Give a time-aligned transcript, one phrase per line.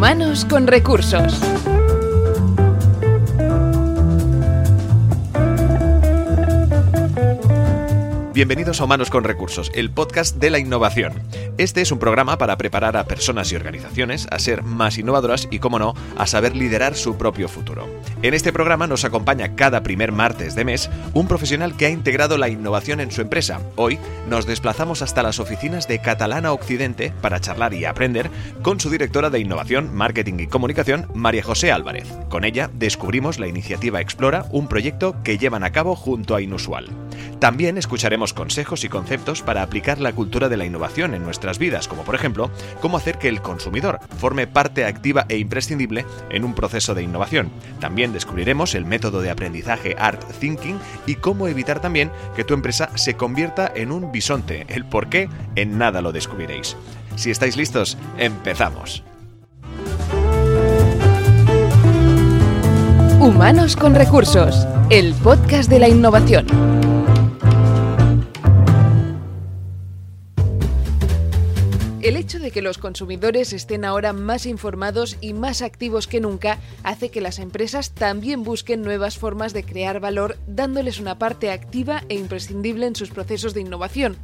[0.00, 1.38] Humanos con recursos.
[8.40, 11.12] Bienvenidos a Humanos con Recursos, el podcast de la innovación.
[11.58, 15.58] Este es un programa para preparar a personas y organizaciones a ser más innovadoras y,
[15.58, 17.86] como no, a saber liderar su propio futuro.
[18.22, 22.38] En este programa nos acompaña cada primer martes de mes un profesional que ha integrado
[22.38, 23.60] la innovación en su empresa.
[23.76, 28.30] Hoy nos desplazamos hasta las oficinas de Catalana Occidente para charlar y aprender
[28.62, 32.08] con su directora de Innovación, Marketing y Comunicación, María José Álvarez.
[32.30, 36.88] Con ella descubrimos la iniciativa Explora, un proyecto que llevan a cabo junto a Inusual.
[37.38, 41.88] También escucharemos consejos y conceptos para aplicar la cultura de la innovación en nuestras vidas,
[41.88, 46.54] como por ejemplo, cómo hacer que el consumidor forme parte activa e imprescindible en un
[46.54, 47.50] proceso de innovación.
[47.80, 52.90] También descubriremos el método de aprendizaje Art Thinking y cómo evitar también que tu empresa
[52.96, 54.66] se convierta en un bisonte.
[54.68, 56.76] El por qué en nada lo descubriréis.
[57.16, 59.02] Si estáis listos, empezamos.
[63.20, 66.46] Humanos con recursos, el podcast de la innovación.
[72.02, 76.58] El hecho de que los consumidores estén ahora más informados y más activos que nunca
[76.82, 82.02] hace que las empresas también busquen nuevas formas de crear valor dándoles una parte activa
[82.08, 84.16] e imprescindible en sus procesos de innovación.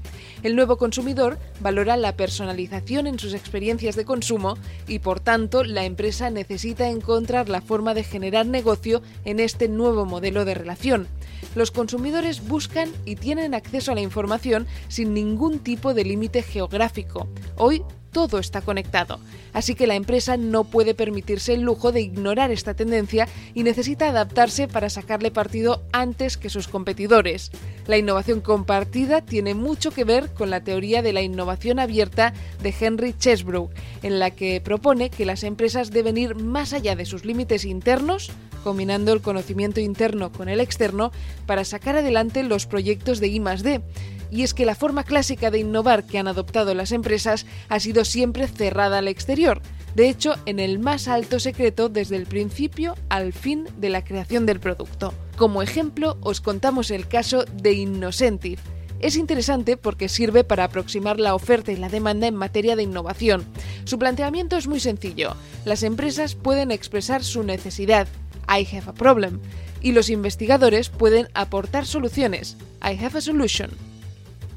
[0.42, 4.56] El nuevo consumidor valora la personalización en sus experiencias de consumo
[4.88, 10.06] y por tanto la empresa necesita encontrar la forma de generar negocio en este nuevo
[10.06, 11.08] modelo de relación.
[11.54, 17.28] Los consumidores buscan y tienen acceso a la información sin ningún tipo de límite geográfico.
[17.56, 17.82] Hoy
[18.16, 19.20] todo está conectado,
[19.52, 24.08] así que la empresa no puede permitirse el lujo de ignorar esta tendencia y necesita
[24.08, 27.50] adaptarse para sacarle partido antes que sus competidores.
[27.86, 32.74] La innovación compartida tiene mucho que ver con la teoría de la innovación abierta de
[32.80, 33.68] Henry Chesbrough,
[34.02, 38.30] en la que propone que las empresas deben ir más allá de sus límites internos,
[38.64, 41.12] combinando el conocimiento interno con el externo,
[41.44, 43.82] para sacar adelante los proyectos de I+D
[44.30, 48.04] y es que la forma clásica de innovar que han adoptado las empresas ha sido
[48.04, 49.62] siempre cerrada al exterior,
[49.94, 54.46] de hecho en el más alto secreto desde el principio al fin de la creación
[54.46, 55.14] del producto.
[55.36, 58.60] Como ejemplo os contamos el caso de Innocentive,
[59.00, 63.44] es interesante porque sirve para aproximar la oferta y la demanda en materia de innovación.
[63.84, 65.36] Su planteamiento es muy sencillo.
[65.64, 68.08] Las empresas pueden expresar su necesidad,
[68.48, 69.40] I have a problem,
[69.82, 73.70] y los investigadores pueden aportar soluciones, I have a solution.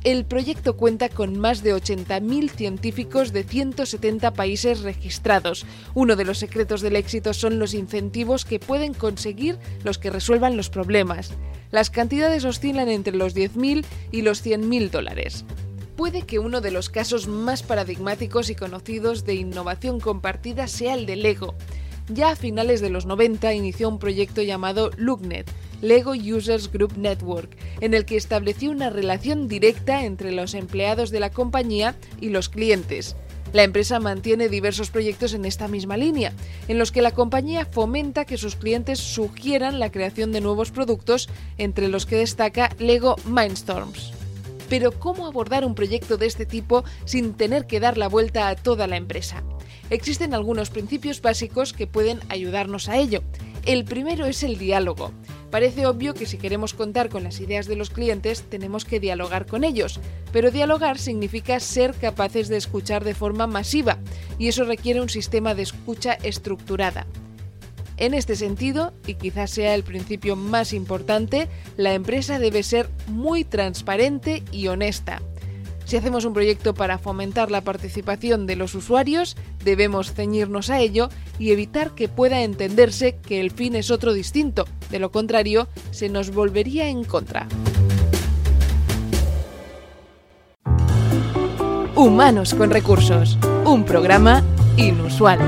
[0.05, 5.65] El proyecto cuenta con más de 80.000 científicos de 170 países registrados.
[5.93, 10.55] Uno de los secretos del éxito son los incentivos que pueden conseguir los que resuelvan
[10.55, 11.31] los problemas.
[11.71, 15.43] Las cantidades oscilan entre los 10.000 y los 100.000 dólares.
[15.97, 21.05] Puede que uno de los casos más paradigmáticos y conocidos de innovación compartida sea el
[21.05, 21.55] de Lego.
[22.07, 27.55] Ya a finales de los 90 inició un proyecto llamado LookNet, Lego Users Group Network,
[27.81, 32.49] en el que estableció una relación directa entre los empleados de la compañía y los
[32.49, 33.15] clientes.
[33.51, 36.33] La empresa mantiene diversos proyectos en esta misma línea,
[36.67, 41.29] en los que la compañía fomenta que sus clientes sugieran la creación de nuevos productos,
[41.57, 44.13] entre los que destaca Lego Mindstorms.
[44.69, 48.55] Pero ¿cómo abordar un proyecto de este tipo sin tener que dar la vuelta a
[48.55, 49.43] toda la empresa?
[49.89, 53.23] Existen algunos principios básicos que pueden ayudarnos a ello.
[53.65, 55.11] El primero es el diálogo.
[55.49, 59.47] Parece obvio que si queremos contar con las ideas de los clientes tenemos que dialogar
[59.47, 59.99] con ellos,
[60.31, 63.97] pero dialogar significa ser capaces de escuchar de forma masiva
[64.37, 67.07] y eso requiere un sistema de escucha estructurada.
[67.97, 73.43] En este sentido, y quizás sea el principio más importante, la empresa debe ser muy
[73.43, 75.21] transparente y honesta.
[75.89, 81.09] Si hacemos un proyecto para fomentar la participación de los usuarios, debemos ceñirnos a ello
[81.39, 84.65] y evitar que pueda entenderse que el fin es otro distinto.
[84.91, 87.47] De lo contrario, se nos volvería en contra.
[91.95, 93.39] Humanos con recursos.
[93.65, 94.43] Un programa
[94.77, 95.39] inusual.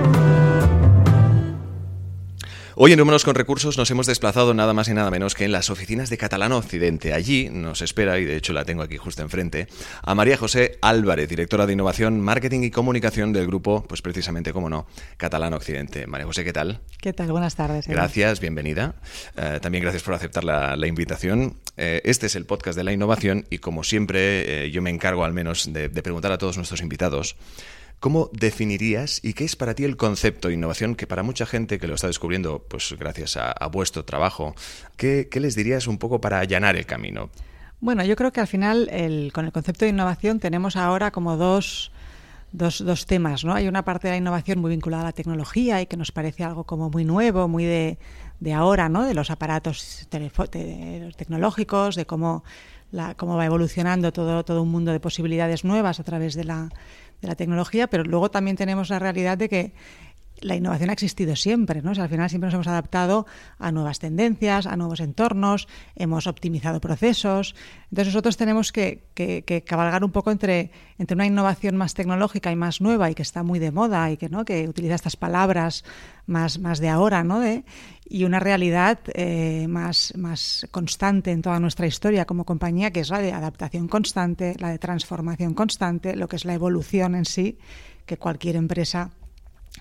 [2.83, 5.51] Hoy en Humanos con Recursos nos hemos desplazado nada más y nada menos que en
[5.51, 7.13] las oficinas de Catalano Occidente.
[7.13, 9.67] Allí nos espera, y de hecho la tengo aquí justo enfrente,
[10.01, 14.67] a María José Álvarez, directora de Innovación, Marketing y Comunicación del grupo, pues precisamente, como
[14.67, 14.87] no,
[15.17, 16.07] Catalano Occidente.
[16.07, 16.79] María José, ¿qué tal?
[16.99, 17.31] ¿Qué tal?
[17.31, 17.87] Buenas tardes.
[17.87, 18.95] Gracias, bienvenida.
[19.37, 21.57] Eh, también gracias por aceptar la, invitación.
[21.77, 25.23] Eh, este es el podcast de la innovación y como siempre eh, yo me encargo
[25.23, 27.35] al menos de preguntar a todos nuestros invitados
[28.01, 31.77] ¿Cómo definirías y qué es para ti el concepto de innovación que para mucha gente
[31.77, 34.55] que lo está descubriendo, pues gracias a, vuestro trabajo,
[34.97, 37.29] ¿qué, les dirías un poco para allanar el camino?
[37.79, 38.89] Bueno, yo creo que al final
[39.31, 41.91] con el concepto de innovación tenemos ahora como dos,
[42.51, 43.53] dos, dos temas, ¿no?
[43.53, 46.43] Hay una parte de la innovación muy vinculada a la tecnología y que nos parece
[46.43, 47.99] algo como muy nuevo, muy de,
[48.39, 49.05] de ahora, ¿no?
[49.05, 52.43] De los aparatos tecnológicos, de cómo,
[53.15, 56.69] cómo va evolucionando todo, todo un mundo de posibilidades nuevas a través de la,
[57.21, 59.73] de la tecnología, pero luego también tenemos la realidad de que
[60.41, 61.91] la innovación ha existido siempre, ¿no?
[61.91, 63.25] al final siempre nos hemos adaptado
[63.59, 67.55] a nuevas tendencias, a nuevos entornos, hemos optimizado procesos.
[67.83, 69.03] Entonces nosotros tenemos que,
[69.65, 73.43] cabalgar un poco entre, entre una innovación más tecnológica y más nueva y que está
[73.43, 74.43] muy de moda y que, ¿no?
[74.45, 75.83] que utiliza estas palabras
[76.25, 77.41] más, más de ahora, ¿no?
[78.05, 83.09] Y una realidad eh, más, más constante en toda nuestra historia como compañía, que es
[83.09, 87.57] la de adaptación constante, la de transformación constante, lo que es la evolución en sí,
[88.05, 89.11] que cualquier empresa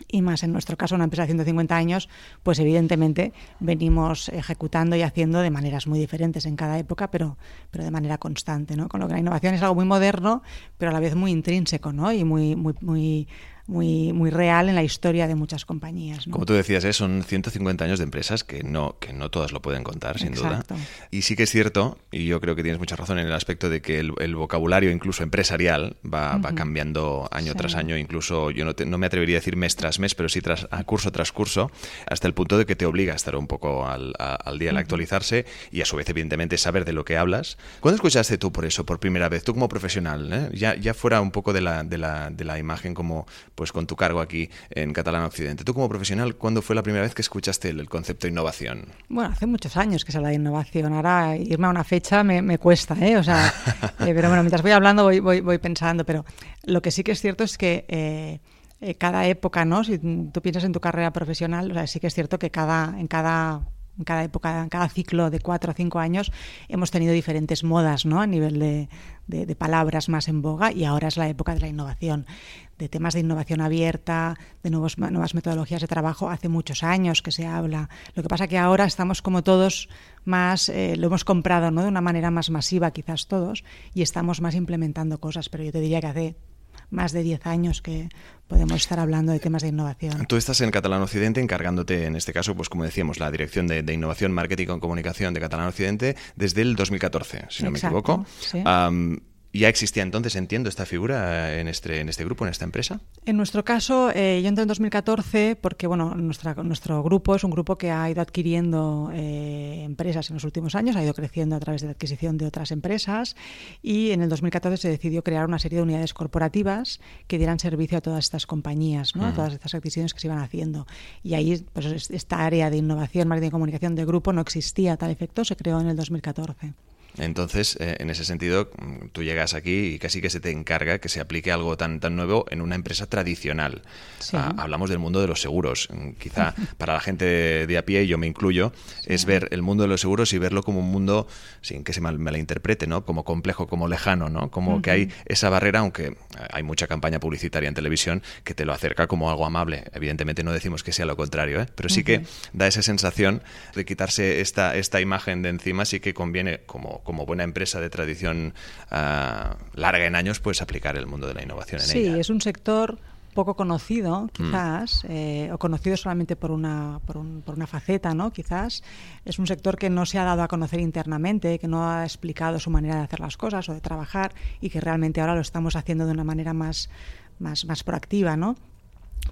[0.08, 2.08] y más en nuestro caso una empresa de 150 años,
[2.43, 7.37] pues evidentemente venimos ejecutando y haciendo de maneras muy diferentes en cada época, pero,
[7.70, 8.88] pero de manera constante, ¿no?
[8.88, 10.43] Con lo que la innovación es algo muy moderno,
[10.79, 12.12] pero a la vez muy intrínseco, ¿no?
[12.12, 13.29] Y muy, muy, muy
[13.70, 16.26] muy, muy real en la historia de muchas compañías.
[16.28, 16.93] Como tú decías, ¿eh?
[16.93, 20.64] son 150 años de empresas que no, que no todas lo pueden contar, sin duda.
[21.12, 23.70] Y sí que es cierto, y yo creo que tienes mucha razón en el aspecto
[23.70, 27.96] de que el, vocabulario, incluso empresarial, va, va cambiando año tras año.
[27.96, 31.12] Incluso yo no, no, me atrevería a decir mes tras mes, pero sí tras, curso
[31.12, 31.70] tras curso,
[32.08, 34.78] hasta el punto de que te obliga a estar un poco al, al día, al
[34.78, 37.56] actualizarse y a su vez, evidentemente, saber de lo que hablas.
[37.78, 40.32] ¿Cuándo escuchaste tú por eso, por primera vez, tú como profesional?
[40.32, 40.50] ¿eh?
[40.55, 43.26] Ya, ya fuera un poco de la, de la, de la imagen como
[43.61, 45.65] pues con tu cargo aquí en Catalán Occidente.
[45.65, 48.87] Tú como profesional, ¿cuándo fue la primera vez que escuchaste el, concepto de innovación?
[49.11, 50.95] Bueno, hace muchos años que se habla de innovación.
[50.95, 53.19] Ahora irme a una fecha me, cuesta, ¿eh?
[53.19, 53.49] O sea,
[54.01, 56.07] eh, pero bueno, mientras voy hablando voy, voy, voy, pensando.
[56.07, 56.25] Pero
[56.62, 58.41] lo que sí que es cierto es que eh,
[58.81, 59.85] eh, cada época, ¿no?
[59.85, 62.99] Si tú piensas en tu carrera profesional, o sea, sí que es cierto que cada,
[62.99, 63.61] en cada
[63.99, 66.33] en cada época, en cada ciclo de cuatro o cinco años,
[66.69, 68.21] hemos tenido diferentes modas ¿no?
[68.21, 68.89] a nivel de,
[69.27, 72.27] de, palabras más en boga y ahora es la época de la innovación,
[72.79, 76.31] de temas de innovación abierta, de nuevos, nuevas metodologías de trabajo.
[76.31, 77.89] Hace muchos años que se habla.
[78.15, 79.89] Lo que pasa que ahora estamos como todos
[80.25, 81.83] más, eh, lo hemos comprado ¿no?
[81.83, 83.65] de una manera más masiva quizás todos
[83.95, 86.37] y estamos más implementando cosas, pero yo te diría que hace
[86.91, 88.09] más de 10 años que
[88.47, 90.27] podemos estar hablando de temas de innovación.
[90.27, 93.93] Tú estás en Catalán Occidente encargándote, en este caso, pues como decíamos, la Dirección de,
[93.93, 98.25] Innovación, Marketing y Comunicación de Catalán Occidente desde el 2014, si no me equivoco.
[98.41, 98.63] Sí.
[99.52, 103.00] ¿Ya existía entonces, entiendo, esta figura en este, en este grupo, en esta empresa?
[103.26, 107.50] En nuestro caso, eh, yo entré en 2014 porque bueno, nuestra, nuestro grupo es un
[107.50, 111.61] grupo que ha ido adquiriendo eh, empresas en los últimos años, ha ido creciendo a
[111.61, 113.35] través de la adquisición de otras empresas
[113.82, 117.99] y en el 2014 se decidió crear una serie de unidades corporativas que dieran servicio
[117.99, 119.26] a todas estas compañías, ¿no?
[119.26, 120.87] a todas estas adquisiciones que se iban haciendo.
[121.25, 124.96] Y ahí pues, esta área de innovación, marketing y comunicación de grupo no existía a
[124.96, 126.75] tal efecto, se creó en el 2014.
[127.19, 130.99] Entonces, eh, en ese sentido, mm, tú llegas aquí y casi que se te encarga
[130.99, 133.83] que se aplique algo tan, tan nuevo en una empresa tradicional.
[134.33, 135.89] Ah, hablamos del mundo de los seguros.
[135.93, 137.25] Mm, quizá para la gente
[137.67, 138.73] de, a pie, yo me incluyo,
[139.07, 141.27] es ver el mundo de los seguros y verlo como un mundo,
[141.62, 143.05] sin que se mal, me la interprete, ¿no?
[143.05, 144.51] como complejo, como lejano, ¿no?
[144.51, 146.17] como que hay esa barrera, aunque
[146.53, 149.85] hay mucha campaña publicitaria en televisión que te lo acerca como algo amable.
[149.93, 151.67] Evidentemente no decimos que sea lo contrario, ¿eh?
[151.75, 152.23] pero sí que
[152.53, 153.43] da esa sensación
[153.75, 157.91] de quitarse esta, esta imagen de encima, sí que conviene como como buena empresa de
[157.91, 158.55] tradición
[158.91, 162.15] ah, larga en años, pues aplicar el mundo de la innovación en sí, ella.
[162.15, 162.98] Sí, es un sector
[163.34, 164.29] poco conocido, mm.
[164.29, 168.32] quizás, eh, o conocido solamente por una, por, por, una faceta, ¿no?
[168.32, 168.82] Quizás
[169.25, 172.58] es un sector que no se ha dado a conocer internamente, que no ha explicado
[172.58, 175.77] su manera de hacer las cosas o de trabajar y que realmente ahora lo estamos
[175.77, 176.91] haciendo de una manera más,
[177.39, 178.56] más, más proactiva, ¿no?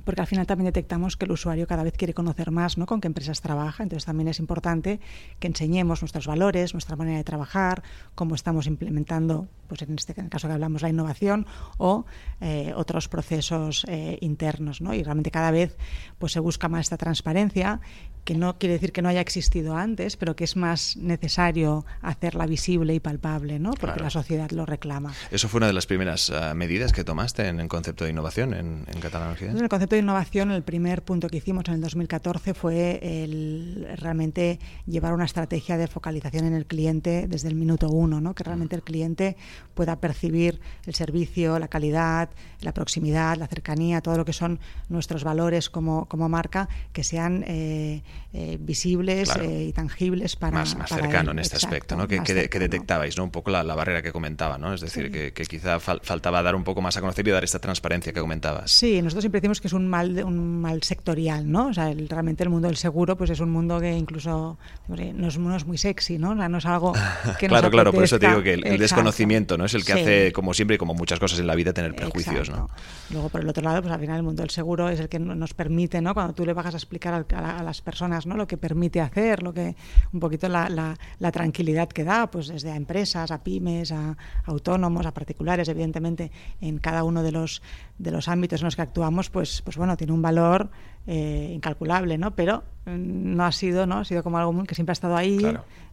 [0.04, 2.87] Porque al final también detectamos que el usuario cada vez quiere conocer más ¿no?
[2.87, 5.00] con qué empresas trabaja, entonces también es importante
[5.38, 7.83] que enseñemos nuestros valores, nuestra manera de trabajar,
[8.14, 11.47] cómo estamos implementando, pues en este caso que hablamos la innovación
[11.77, 12.07] o
[12.41, 14.95] eh, otros procesos eh, internos, ¿no?
[14.95, 15.77] y realmente cada vez
[16.19, 17.81] pues se busca más esta transparencia
[18.29, 22.45] que no quiere decir que no haya existido antes, pero que es más necesario hacerla
[22.45, 23.71] visible y palpable, ¿no?
[23.71, 25.15] porque la sociedad lo reclama.
[25.31, 28.53] ¿Eso fue una de las primeras uh, medidas que tomaste en el concepto de innovación
[28.53, 31.81] en, en Catalán En el concepto de innovación, el primer punto que hicimos en el
[31.81, 37.89] 2014 fue el, realmente llevar una estrategia de focalización en el cliente desde el minuto
[37.89, 38.35] uno, ¿no?
[38.35, 39.39] que realmente el cliente
[39.75, 45.25] pueda percibir el servicio, la calidad, la proximidad, la cercanía, todo lo que son nuestros
[45.25, 47.45] valores como, como marca, que sean...
[47.47, 48.03] Eh,
[48.35, 52.07] eh, visibles eh, y tangibles para más, más cercano en este aspecto ¿no?
[52.07, 53.25] que, detectabais ¿no?
[53.25, 54.75] un poco la, barrera que comentaba ¿no?
[54.75, 58.12] es decir que, quizá faltaba dar un poco más a conocer y dar esta transparencia
[58.12, 61.69] que comentabas sí nosotros siempre decimos que es un mal, un mal sectorial, ¿no?
[61.69, 65.67] O sea, realmente el mundo del seguro pues es un mundo que incluso no es,
[65.67, 66.35] muy sexy, ¿no?
[66.35, 66.93] no es algo
[67.41, 69.64] que Claro, claro, por eso te digo que el, desconocimiento, ¿no?
[69.64, 72.50] Es el que hace, como siempre y como muchas cosas en la vida, tener prejuicios,
[72.50, 72.69] ¿no?
[73.11, 75.19] Luego, por el otro lado, pues al final el mundo del seguro es el que
[75.19, 76.14] nos permite, ¿no?
[76.14, 78.37] Cuando tú le vas a explicar a, las personas, ¿no?
[78.37, 79.76] Lo que permite hacer, lo que
[80.12, 85.07] un poquito la, la, tranquilidad que da, pues desde a empresas, a pymes, a, autónomos,
[85.07, 87.62] a particulares, evidentemente, en cada uno de los
[87.99, 90.71] de los ámbitos en los que actuamos, pues, pues bueno, tiene un valor
[91.07, 92.35] eh, incalculable, ¿no?
[92.35, 92.64] Pero
[92.97, 93.99] no ha sido, ¿no?
[93.99, 95.38] Ha sido como algo que siempre ha estado ahí,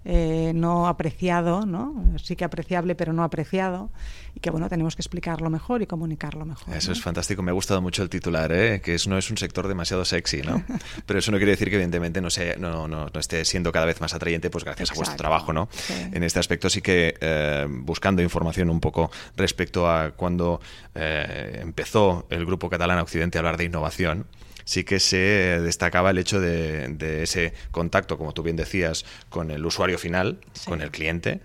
[0.08, 2.14] eh, no apreciado, ¿no?
[2.22, 3.90] Sí que apreciable, pero no apreciado,
[4.36, 6.76] y que bueno, tenemos que explicarlo mejor y comunicarlo mejor.
[6.76, 8.82] Eso es fantástico, me ha gustado mucho el titular, ¿eh?
[8.82, 10.64] que es, no es un sector demasiado sexy, ¿no?
[11.06, 13.86] Pero eso no quiere decir que evidentemente no, sea, no, no, no esté siendo cada
[13.86, 15.70] vez más atrayente, pues gracias a vuestro trabajo, ¿no?
[16.12, 20.62] En este aspecto sí que eh, buscando información un poco respecto a cuando
[20.94, 24.28] eh, empezó el Grupo Catalán Occidente a hablar de innovación,
[24.66, 25.18] sí que se
[25.62, 30.82] destacaba el hecho de, ese contacto, como tú bien decías, con el usuario final, con
[30.82, 31.40] el cliente,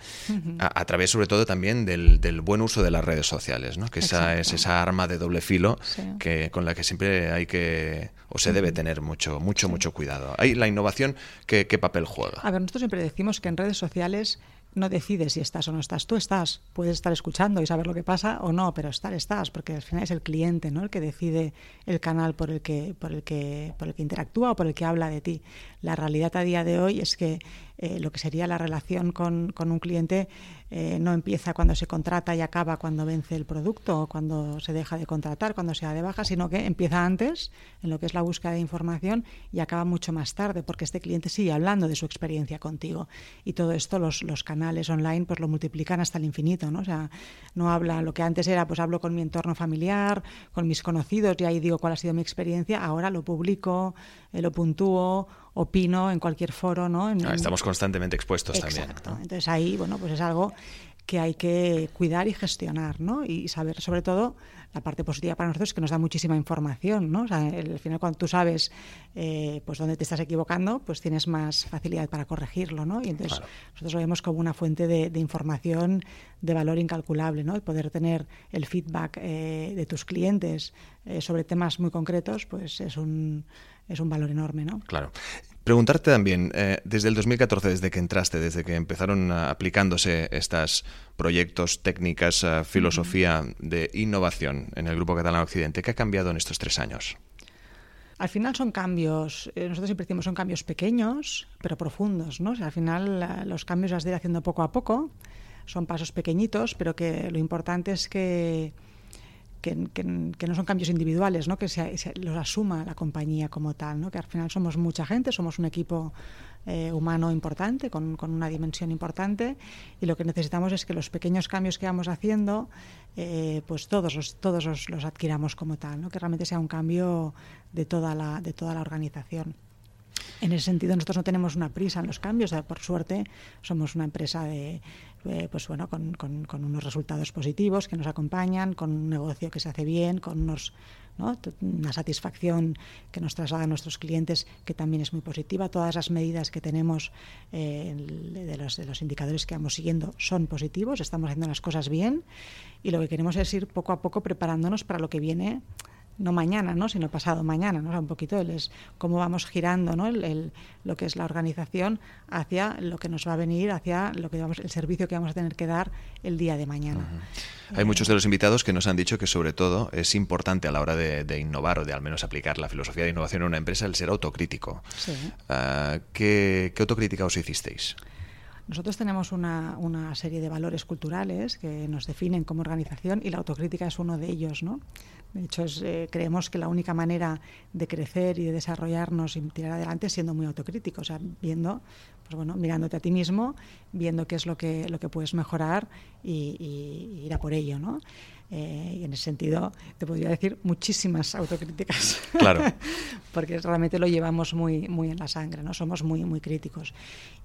[0.59, 3.89] a, través sobre todo también del, buen uso de las redes sociales, ¿no?
[3.89, 5.79] que esa es esa arma de doble filo
[6.19, 10.35] que, con la que siempre hay que o se debe tener mucho, mucho, mucho cuidado.
[10.39, 12.41] Ahí la innovación, ¿qué, ¿qué papel juega?
[12.43, 14.39] A ver, nosotros siempre decimos que en redes sociales
[14.75, 16.07] no decides si estás o no estás.
[16.07, 19.51] Tú estás, puedes estar escuchando y saber lo que pasa o no, pero estar estás,
[19.51, 20.83] porque al final es el cliente, ¿no?
[20.83, 21.53] El que decide
[21.87, 24.75] el canal por el que, por el que, por el que interactúa o por el
[24.75, 25.43] que habla de ti.
[25.83, 27.39] La realidad a día de hoy es que
[27.79, 30.29] eh, lo que sería la relación con, con un cliente
[30.71, 34.75] eh, no empieza cuando se contrata y acaba cuando vence el producto o cuando se
[34.75, 37.51] deja de contratar, cuando se da de baja, sino que empieza antes
[37.83, 41.01] en lo que es la búsqueda de información y acaba mucho más tarde, porque este
[41.01, 43.09] cliente sigue hablando de su experiencia contigo.
[43.45, 46.81] Y todo esto los, los canales online pues lo multiplican hasta el infinito, ¿no?
[46.81, 47.11] O sea,
[47.55, 50.23] no habla lo que antes era, pues hablo con mi entorno familiar,
[50.53, 53.95] con mis conocidos y ahí digo cuál ha sido mi experiencia, ahora lo publico,
[54.33, 55.27] eh, lo puntúo
[55.61, 57.09] opino en cualquier foro, ¿no?
[57.09, 59.03] Ah, estamos constantemente expuestos Exacto.
[59.03, 59.23] también.
[59.23, 60.53] Entonces ahí, bueno, pues es algo
[61.07, 63.25] que hay que cuidar y gestionar, ¿no?
[63.25, 64.37] Y saber, sobre todo,
[64.73, 67.23] la parte positiva para nosotros es que nos da muchísima información, ¿no?
[67.23, 68.71] O sea, al final cuando tú sabes
[69.17, 73.03] eh, pues dónde te estás equivocando, pues tienes más facilidad para corregirlo, ¿no?
[73.03, 73.41] Y entonces
[73.73, 76.05] nosotros lo vemos como una fuente de, información
[76.41, 77.57] de valor incalculable, ¿no?
[77.57, 80.73] El poder tener el feedback eh, de tus clientes
[81.05, 83.45] eh, sobre temas muy concretos, pues es un
[83.89, 84.79] es un valor enorme, ¿no?
[84.87, 85.11] Claro.
[85.71, 90.85] Preguntarte también, eh, desde el 2014, desde que entraste, desde que empezaron aplicándose estos
[91.17, 96.39] proyectos, técnicas, eh, filosofía de innovación en el Grupo Catalán Occidente, ¿qué ha cambiado en
[96.39, 97.19] estos tres años?
[98.19, 102.51] Al final son cambios, eh, nosotros siempre decimos son cambios pequeños, pero profundos, ¿no?
[102.51, 105.13] al final los cambios las de ir haciendo poco a poco,
[105.67, 108.73] son pasos pequeñitos, pero que lo importante es que
[109.61, 111.59] que, no son cambios individuales, ¿no?
[111.59, 114.11] que se, los asuma la compañía como tal, ¿no?
[114.11, 116.13] que al final somos mucha gente, somos un equipo
[116.67, 119.57] eh, humano importante, con, una dimensión importante,
[120.01, 122.69] y lo que necesitamos es que los pequeños cambios que vamos haciendo,
[123.17, 126.09] eh, pues todos, los, todos los, adquiramos como tal, ¿no?
[126.09, 127.35] que realmente sea un cambio
[127.73, 129.55] de toda la, de toda la organización.
[130.41, 132.53] En ese sentido, nosotros no tenemos una prisa en los cambios.
[132.67, 133.25] Por suerte,
[133.63, 134.81] somos una empresa de,
[135.27, 136.17] eh, pues bueno, con,
[136.65, 140.73] unos resultados positivos que nos acompañan, con un negocio que se hace bien, con unos,
[141.19, 141.39] ¿no?
[141.61, 142.79] una satisfacción
[143.13, 145.69] que nos traslada a nuestros clientes que también es muy positiva.
[145.69, 147.13] Todas las medidas que tenemos
[147.53, 151.91] eh, de, los, de los indicadores que vamos siguiendo son positivos, estamos haciendo las cosas
[151.91, 152.25] bien
[152.83, 155.61] y lo que queremos es ir poco a poco preparándonos para lo que viene
[156.21, 156.89] no mañana, ¿no?
[156.89, 157.99] sino pasado mañana, ¿no?
[157.99, 160.07] un poquito es cómo vamos girando ¿no?
[160.07, 160.53] El,
[160.85, 161.99] lo que es la organización
[162.29, 165.31] hacia lo que nos va a venir, hacia lo que vamos, el servicio que vamos
[165.31, 165.91] a tener que dar
[166.23, 167.07] el día de mañana.
[167.75, 170.73] Hay muchos de los invitados que nos han dicho que sobre todo es importante a
[170.73, 173.57] la hora de, innovar o de al menos aplicar la filosofía de innovación en una
[173.57, 174.83] empresa el ser autocrítico.
[175.49, 177.97] Ah, ¿qué, ¿Qué autocrítica os hicisteis?
[178.71, 183.39] Nosotros tenemos una, una, serie de valores culturales que nos definen como organización y la
[183.39, 184.79] autocrítica es uno de ellos, ¿no?
[185.35, 187.41] De hecho, eh, creemos que la única manera
[187.73, 191.81] de crecer y de desarrollarnos y tirar adelante es siendo muy autocríticos, o sea, viendo,
[192.23, 193.57] pues bueno, mirándote a ti mismo,
[193.91, 195.89] viendo qué es lo que, lo que puedes mejorar
[196.23, 197.99] y, y ir a por ello, ¿no?
[198.53, 202.21] Eh, y en ese sentido te podría decir muchísimas autocríticas.
[202.37, 202.63] Claro.
[203.33, 205.73] Porque realmente lo llevamos muy, muy en la sangre, ¿no?
[205.73, 206.93] Somos muy, muy críticos.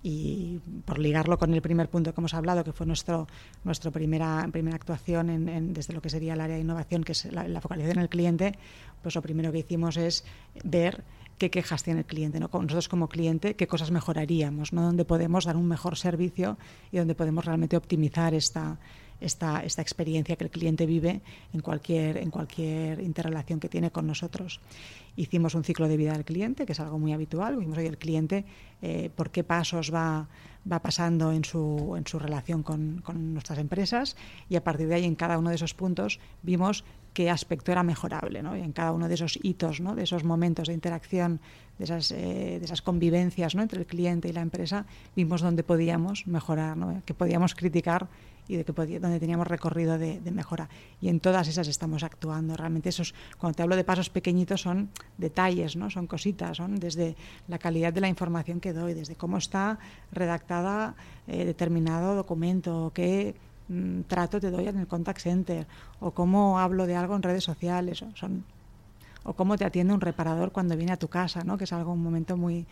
[0.02, 3.28] Y por ligarlo con el primer punto que hemos hablado, que fue nuestro,
[3.64, 7.26] nuestra primera, primera actuación en, desde lo que sería el área de innovación, que es
[7.26, 8.58] la, focalización en el cliente,
[9.04, 10.26] pues lo primero que hicimos es
[10.64, 11.04] ver
[11.38, 12.50] qué quejas tiene el cliente, ¿no?
[12.52, 14.84] nosotros como cliente, qué cosas mejoraríamos, ¿no?
[14.84, 16.58] Dónde podemos dar un mejor servicio
[16.92, 18.80] y dónde podemos realmente optimizar esta,
[19.26, 21.22] esta, experiencia que el cliente vive
[21.54, 24.60] en cualquier, en cualquier interrelación que tiene con nosotros.
[25.16, 27.58] Hicimos un ciclo de vida del cliente, que es algo muy habitual.
[27.58, 28.46] Vimos hoy el cliente
[28.82, 30.28] eh, por qué pasos va,
[30.72, 34.16] va pasando en su, en su relación con, con, nuestras empresas
[34.50, 37.82] y a partir de ahí en cada uno de esos puntos vimos qué aspecto era
[37.82, 38.44] mejorable.
[38.44, 38.56] ¿no?
[38.56, 39.96] En cada uno de esos hitos, ¿no?
[39.96, 41.40] de esos momentos de interacción,
[41.78, 43.62] de esas, eh, de esas convivencias ¿no?
[43.62, 47.02] entre el cliente y la empresa, vimos dónde podíamos mejorar, ¿no?
[47.06, 48.08] que podíamos criticar
[48.48, 50.70] y de que podía, donde teníamos recorrido de, mejora.
[51.02, 52.56] Y en todas esas estamos actuando.
[52.56, 55.90] Realmente esos, cuando te hablo de pasos pequeñitos, son detalles, ¿no?
[55.90, 57.16] son cositas, son desde
[57.48, 59.80] la calidad de la información que doy, desde cómo está
[60.12, 60.96] redactada
[61.28, 63.36] eh, determinado documento, qué
[63.68, 65.68] mm, trato te doy en el contact center,
[66.00, 68.44] o cómo hablo de algo en redes sociales, o, son,
[69.24, 71.58] o cómo te atiende un reparador cuando viene a tu casa, ¿no?
[71.58, 72.66] que es algo un momento muy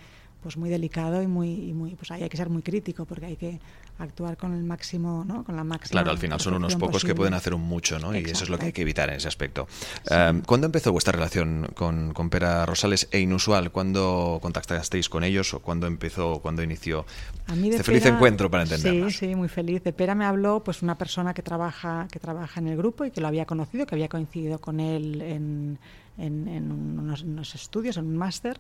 [0.44, 3.26] pues muy delicado y muy, y muy pues ahí hay que ser muy crítico porque
[3.26, 3.60] hay que
[3.98, 5.44] actuar con el máximo, ¿no?
[5.44, 6.02] Con la máxima.
[6.02, 7.14] Claro, al final son unos pocos posible.
[7.14, 8.08] que pueden hacer un mucho, ¿no?
[8.08, 8.30] Exacto.
[8.30, 9.68] Y eso es lo que hay que evitar en ese aspecto.
[9.70, 10.14] Sí.
[10.14, 13.72] Um, ¿Cuándo empezó vuestra relación con, con, Pera Rosales e Inusual?
[13.72, 17.06] ¿Cuándo contactasteis con ellos o cuándo empezó, cuándo inició
[17.48, 19.14] A mí de este feliz encuentro para entendernos?
[19.14, 19.84] Sí, sí, muy feliz.
[19.84, 23.12] De Pera me habló pues una persona que trabaja que trabaja en el grupo y
[23.12, 25.80] que lo había conocido, que había coincidido con él en
[26.18, 28.60] en, en unos, estudios, en un máster,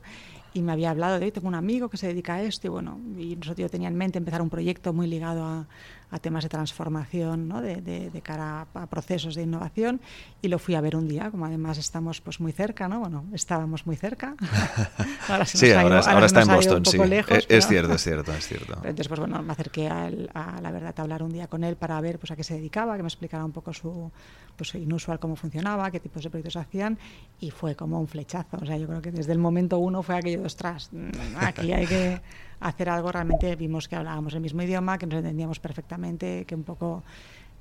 [0.53, 2.69] y me había hablado de, hoy tengo un amigo que se dedica a esto, y
[2.69, 5.67] bueno, y nosotros yo tenía en mente empezar un proyecto muy ligado a,
[6.13, 7.61] a temas de transformación, ¿no?
[7.61, 9.99] de, de, de, cara a, a, procesos de innovación,
[10.43, 12.99] y lo fui a ver un día, como además estamos pues muy cerca, ¿no?
[12.99, 14.35] Bueno, estábamos muy cerca.
[15.27, 16.97] ahora sí, ahora, ido, ahora está en Boston, sí.
[16.99, 18.73] Lejos, es, es, cierto, es cierto, es cierto.
[18.75, 21.75] Entonces, pues bueno, me acerqué a, a, la verdad a hablar un día con él
[21.77, 24.11] para ver pues a qué se dedicaba, que me explicara un poco su,
[24.55, 26.99] pues inusual cómo funcionaba, qué tipos de proyectos hacían,
[27.39, 28.57] y fue como un flechazo.
[28.61, 30.91] O sea, yo creo que desde el momento uno fue aquello de, ostras,
[31.39, 32.21] aquí hay que
[32.67, 33.11] hacer algo.
[33.11, 37.03] Realmente vimos que hablábamos el mismo idioma, que nos entendíamos perfectamente, que un poco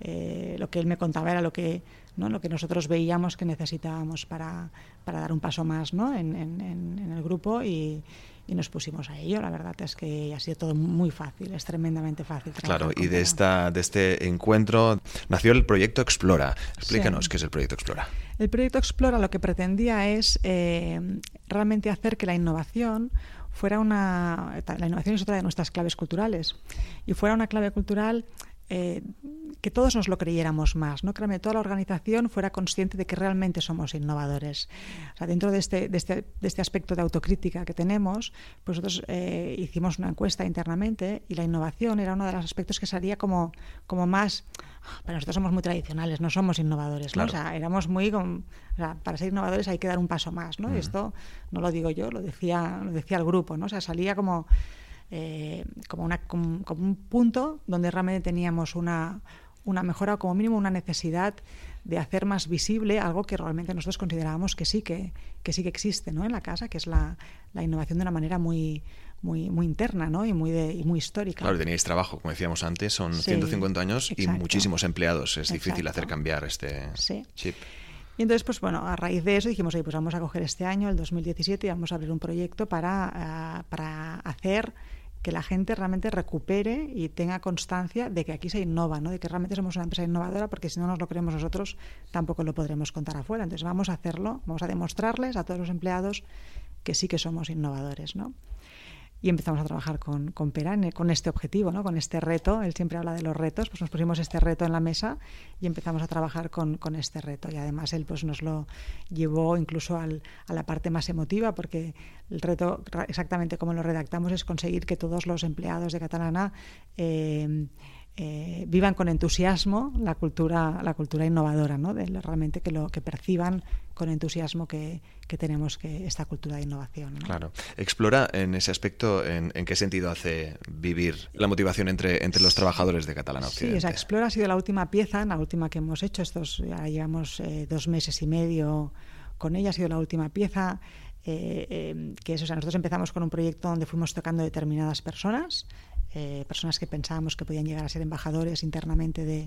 [0.01, 1.83] eh, lo que él me contaba era lo que,
[2.17, 2.29] ¿no?
[2.29, 4.71] lo que nosotros veíamos que necesitábamos para,
[5.05, 6.15] para dar un paso más ¿no?
[6.15, 8.03] en, en, en el grupo y,
[8.47, 9.41] y nos pusimos a ello.
[9.41, 12.53] La verdad es que ha sido todo muy fácil, es tremendamente fácil.
[12.53, 16.55] Claro, y de, esta, de este encuentro nació el proyecto Explora.
[16.77, 17.31] Explícanos sí.
[17.31, 18.09] qué es el proyecto Explora.
[18.39, 21.01] El proyecto Explora lo que pretendía es eh,
[21.49, 23.13] realmente hacer que la innovación
[23.53, 24.63] fuera una...
[24.79, 26.57] La innovación es otra de nuestras claves culturales.
[27.07, 28.25] Y fuera una clave cultural
[28.75, 29.03] eh,
[29.61, 31.13] que todos nos lo creyéramos más, ¿no?
[31.13, 34.71] que toda la organización fuera consciente de que realmente somos innovadores.
[35.15, 38.33] O sea, dentro de este, de, este, de este aspecto de autocrítica que tenemos,
[38.65, 42.81] pues nosotros eh, hicimos una encuesta internamente y la innovación era uno de los aspectos
[42.81, 43.53] que salía como,
[43.87, 44.45] como más...
[45.05, 47.27] Para nosotros somos muy tradicionales, no somos innovadores, ¿no?
[47.27, 47.29] Claro.
[47.29, 48.11] O sea, éramos muy...
[48.11, 50.69] Con, o sea, para ser innovadores hay que dar un paso más, ¿no?
[50.69, 50.77] Uh -huh.
[50.77, 51.13] Y esto
[51.53, 53.67] no lo digo yo, lo decía, lo decía el grupo, ¿no?
[53.67, 54.47] O sea, salía como
[55.15, 59.21] eh, como, una, como, como, un punto donde realmente teníamos una,
[59.67, 61.35] una mejora o como mínimo una necesidad
[61.85, 65.69] de hacer más visible algo que realmente nosotros considerábamos que sí que, que sí que
[65.69, 66.25] existe ¿no?
[66.25, 67.19] en la casa, que es la,
[67.53, 68.83] la innovación de una manera muy,
[69.21, 70.25] muy, muy interna ¿no?
[70.25, 71.43] y, muy de, y muy histórica.
[71.43, 74.23] Claro, teníais trabajo, como decíamos antes, son sí, 150 años exacto.
[74.23, 75.33] y muchísimos empleados.
[75.33, 75.65] Es exacto.
[75.65, 77.23] difícil hacer cambiar este sí.
[77.35, 77.57] chip.
[78.17, 80.65] Y entonces, pues bueno, a raíz de eso dijimos, oye, pues vamos a coger este
[80.65, 84.73] año, el 2017, y vamos a abrir un proyecto para, uh, para hacer
[85.23, 89.11] que la gente realmente recupere y tenga constancia de que aquí se innova, ¿no?
[89.11, 91.77] de que realmente somos una empresa innovadora, porque si no nos lo creemos nosotros,
[92.11, 93.45] tampoco lo podremos contar afuera.
[93.45, 96.25] Entonces vamos a hacerlo, vamos a demostrarles a todos los empleados
[96.83, 98.17] que sí que somos innovadores.
[98.17, 98.35] ¿no?
[99.23, 101.85] Y empezamos a trabajar con, con Perán con este objetivo, ¿no?
[101.85, 102.61] con este reto.
[102.63, 105.19] Él siempre habla de los retos, pues nos pusimos este reto en la mesa
[105.61, 107.49] y empezamos a trabajar con, con este reto.
[107.51, 108.67] Y además él pues nos lo
[109.09, 111.95] llevó incluso al, a la parte más emotiva, porque
[112.31, 116.53] el reto, exactamente como lo redactamos, es conseguir que todos los empleados de Catalana
[116.97, 117.69] eh,
[118.17, 121.95] eh, vivan con entusiasmo la cultura, la cultura innovadora, ¿no?
[121.95, 126.63] De realmente que lo que perciban con entusiasmo que, que tenemos que esta cultura de
[126.63, 127.15] innovación.
[127.15, 127.21] ¿no?
[127.21, 127.53] Claro.
[127.77, 132.55] Explora en ese aspecto en, en, qué sentido hace vivir la motivación entre, entre los
[132.55, 133.77] trabajadores de Catalana Occidente.
[133.77, 136.59] Sí, o sea, Explora ha sido la última pieza, la última que hemos hecho, estos
[136.59, 138.93] ya llevamos eh, dos meses y medio
[139.39, 140.81] con ella, ha sido la última pieza.
[141.25, 145.03] Eh, eh, que es, o sea, nosotros empezamos con un proyecto donde fuimos tocando determinadas
[145.03, 145.67] personas,
[146.15, 149.47] eh, personas que pensábamos que podían llegar a ser embajadores internamente de,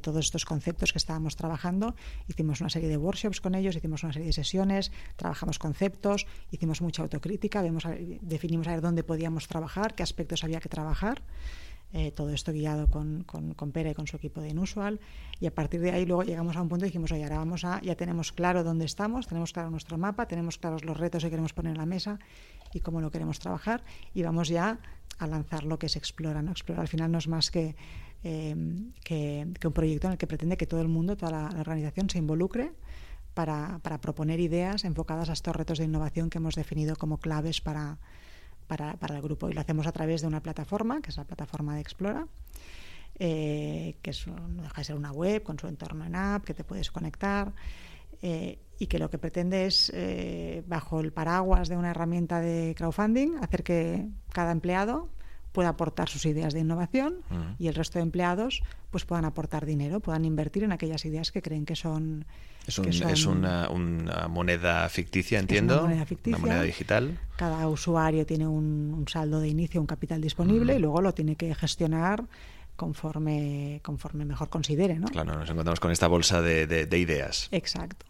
[0.00, 1.94] todos estos conceptos que estábamos trabajando.
[2.28, 6.80] Hicimos una serie de workshops con ellos, hicimos una serie de sesiones, trabajamos conceptos, hicimos
[6.80, 7.84] mucha autocrítica, vemos,
[8.20, 11.22] definimos a ver dónde podíamos trabajar, qué aspectos había que trabajar.
[11.96, 14.98] Eh, todo esto guiado con, con, con, Pere y con su equipo de Inusual
[15.38, 17.64] y a partir de ahí luego llegamos a un punto y dijimos, oye, ahora vamos
[17.64, 21.30] a, ya tenemos claro dónde estamos, tenemos claro nuestro mapa, tenemos claros los retos que
[21.30, 22.18] queremos poner en la mesa
[22.74, 23.82] y cómo lo queremos trabajar
[24.12, 24.78] y vamos ya
[25.18, 26.42] a lanzar lo que se explora.
[26.42, 26.50] ¿no?
[26.50, 27.76] Explora al final no es más que
[28.22, 32.10] em, que, un proyecto en el que pretende que todo el mundo, toda la, organización
[32.10, 32.72] se involucre
[33.32, 37.60] para, para, proponer ideas enfocadas a estos retos de innovación que hemos definido como claves
[37.60, 37.98] para,
[38.66, 39.48] para, para el grupo.
[39.48, 42.26] Y lo hacemos a través de una plataforma, que es la plataforma de Explora,
[43.18, 46.54] eh, que es, no deja de ser una web con su entorno en app, que
[46.54, 47.52] te puedes conectar.
[48.22, 52.74] Eh, y que lo que pretende es, eh, bajo el paraguas de una herramienta de
[52.76, 55.08] crowdfunding, hacer que cada empleado
[55.54, 57.18] pueda aportar sus ideas de innovación
[57.60, 61.42] y el resto de empleados pues puedan aportar dinero, puedan invertir en aquellas ideas que
[61.42, 62.26] creen que son...
[62.66, 63.68] Es, una,
[64.28, 65.74] moneda ficticia, entiendo.
[65.74, 66.38] una moneda ficticia.
[66.38, 67.18] Una moneda digital.
[67.36, 71.54] Cada usuario tiene un, saldo de inicio, un capital disponible y luego lo tiene que
[71.54, 72.24] gestionar
[72.74, 74.98] conforme, conforme mejor considere.
[74.98, 75.06] ¿no?
[75.06, 77.48] Claro, nos encontramos con esta bolsa de, de ideas.
[77.52, 78.06] Exacto.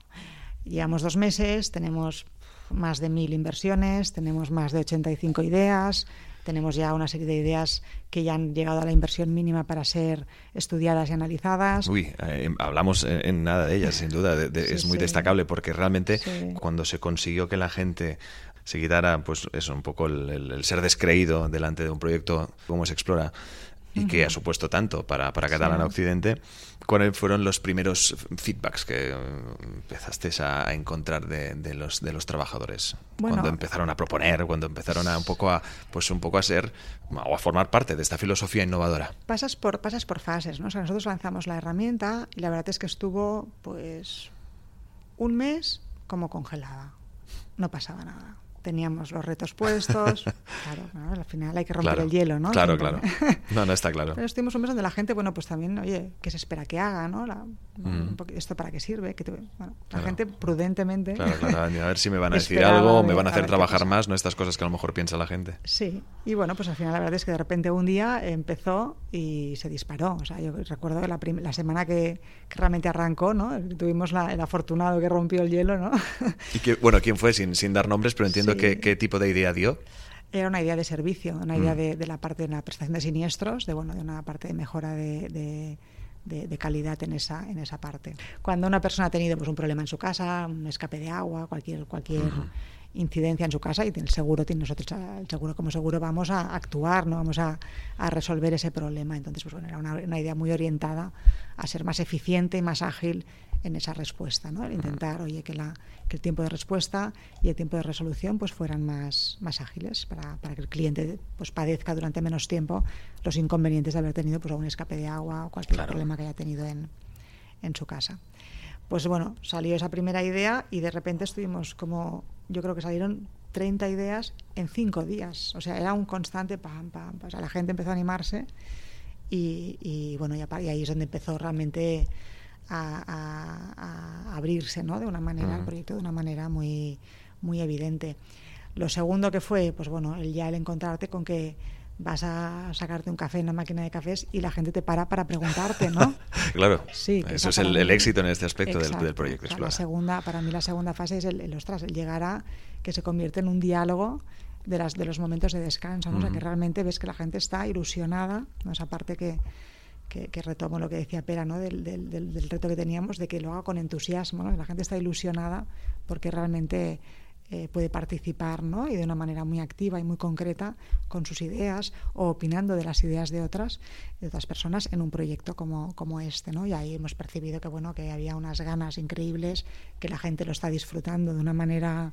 [0.64, 2.26] Llevamos dos meses, tenemos
[2.70, 6.06] más de mil inversiones, tenemos más de 85 ideas,
[6.44, 9.84] tenemos ya una serie de ideas que ya han llegado a la inversión mínima para
[9.84, 11.88] ser estudiadas y analizadas.
[11.88, 14.36] Uy, eh, hablamos en nada de ellas, sin duda.
[14.54, 16.20] es muy destacable porque realmente
[16.60, 18.18] cuando se consiguió que la gente
[18.64, 22.94] se quitara, pues eso, un poco el ser descreído delante de un proyecto como se
[22.94, 23.32] explora,
[23.94, 26.40] y que ha supuesto tanto para, para Catalana Occidente.
[26.86, 29.16] ¿Cuáles fueron los primeros feedbacks que eh,
[29.62, 32.96] empezaste a encontrar de, de los, de los trabajadores?
[33.20, 36.72] cuando empezaron a proponer, cuando empezaron a un poco a, pues un poco a ser
[37.10, 39.12] o a formar parte de esta filosofía innovadora.
[39.26, 40.66] Pasas por, pasas por fases, ¿no?
[40.66, 44.30] O sea, nosotros lanzamos la herramienta y la verdad es que estuvo pues
[45.16, 46.92] un mes como congelada.
[47.56, 50.24] No pasaba nada teníamos los retos puestos.
[50.64, 52.50] claro, al final hay que romper el hielo, ¿no?
[52.50, 53.00] Claro, claro.
[53.50, 54.12] No, no está claro.
[54.14, 56.80] Pero estuvimos un mes donde la gente, bueno, pues también, oye, ¿qué se espera que
[56.80, 57.26] haga, no?
[57.76, 58.16] Mm.
[58.34, 59.14] ¿Esto para qué sirve?
[59.14, 59.24] Que
[59.58, 61.12] bueno, la gente prudentemente...
[61.12, 63.84] Claro, claro, a ver si me van a decir algo, me van a hacer trabajar
[63.84, 64.14] más, ¿no?
[64.14, 65.58] Estas cosas que a lo mejor piensa la gente.
[65.64, 68.96] Sí, y bueno, pues al final la verdad es que de repente un día empezó
[69.12, 70.16] y se disparó.
[70.20, 73.60] O sea, yo recuerdo la, la semana que, realmente arrancó, ¿no?
[73.76, 75.90] Tuvimos la, el afortunado que rompió el hielo, ¿no?
[76.54, 77.32] y que, bueno, ¿quién fue?
[77.32, 79.78] Sin, sin dar nombres, pero entiendo qué, tipo de idea dio.
[80.32, 81.98] Era una idea de servicio, una idea mm.
[81.98, 84.94] de, la parte de la prestación de siniestros, de bueno, de una parte de mejora
[84.94, 85.78] de,
[86.58, 88.16] calidad en esa, en esa parte.
[88.42, 91.46] Cuando una persona ha tenido pues, un problema en su casa, un escape de agua,
[91.46, 92.22] cualquier, cualquier
[92.94, 96.54] incidencia en su casa y el seguro, tiene nosotros el seguro como seguro vamos a
[96.54, 97.58] actuar, no vamos a,
[98.10, 99.16] resolver ese problema.
[99.16, 101.12] Entonces, pues bueno, era una, una, idea muy orientada
[101.56, 103.26] a ser más eficiente y más ágil
[103.64, 104.70] en esa respuesta, ¿no?
[104.70, 105.74] intentar, oye, que, la,
[106.06, 110.06] que el tiempo de respuesta y el tiempo de resolución pues fueran más, más ágiles
[110.06, 112.84] para, para que el cliente pues padezca durante menos tiempo
[113.24, 116.34] los inconvenientes de haber tenido pues un escape de agua o cualquier problema que haya
[116.34, 116.90] tenido en,
[117.62, 118.18] en su casa.
[118.88, 123.26] Pues bueno, salió esa primera idea y de repente estuvimos como, yo creo que salieron
[123.52, 125.54] 30 ideas en cinco días.
[125.54, 128.46] O sea, era un constante pam, pam, O sea, la gente empezó a animarse
[129.30, 132.06] y, y bueno, y ahí es donde empezó realmente
[132.68, 134.98] a, abrirse ¿no?
[134.98, 136.98] de una manera, el proyecto de una manera muy,
[137.40, 138.16] muy evidente.
[138.74, 141.56] Lo segundo que fue, pues bueno, el ya el encontrarte con que
[141.98, 145.08] vas a sacarte un café en una máquina de cafés y la gente te para
[145.08, 146.14] para preguntarte, ¿no?
[146.52, 146.84] claro.
[146.92, 150.60] Sí, eso es el, éxito en este aspecto del, proyecto La segunda, para mí la
[150.60, 152.44] segunda fase es el, el, ostras, el llegar a
[152.82, 154.22] que se convierte en un diálogo
[154.66, 156.18] de, las, de los momentos de descanso, ¿no?
[156.18, 158.72] o sea, que realmente ves que la gente está ilusionada, ¿no?
[158.72, 159.38] esa parte que,
[160.30, 161.58] que, retomo lo que decía Pera, ¿no?
[161.58, 164.50] Del, del, reto que teníamos, de que lo haga con entusiasmo.
[164.50, 165.66] La gente está ilusionada
[166.06, 167.00] porque realmente
[167.50, 168.88] eh, puede participar ¿no?
[168.88, 170.76] y de una manera muy activa y muy concreta
[171.08, 173.80] con sus ideas o opinando de las ideas de otras,
[174.20, 176.52] de otras personas en un proyecto como, como este.
[176.52, 176.66] ¿no?
[176.66, 179.66] Y ahí hemos percibido que, bueno, que había unas ganas increíbles,
[180.00, 182.12] que la gente lo está disfrutando de una manera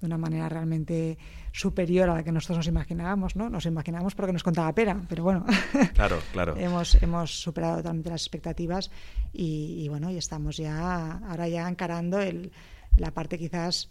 [0.00, 1.18] de una manera realmente
[1.52, 3.48] superior a la que nosotros nos imaginábamos, ¿no?
[3.48, 5.44] Nos imaginábamos porque nos contaba pera, pero bueno,
[5.94, 6.54] claro, claro.
[6.56, 8.90] hemos, hemos superado totalmente las expectativas
[9.32, 12.52] y, bueno, y estamos ya, ahora ya encarando el,
[12.96, 13.88] la parte quizás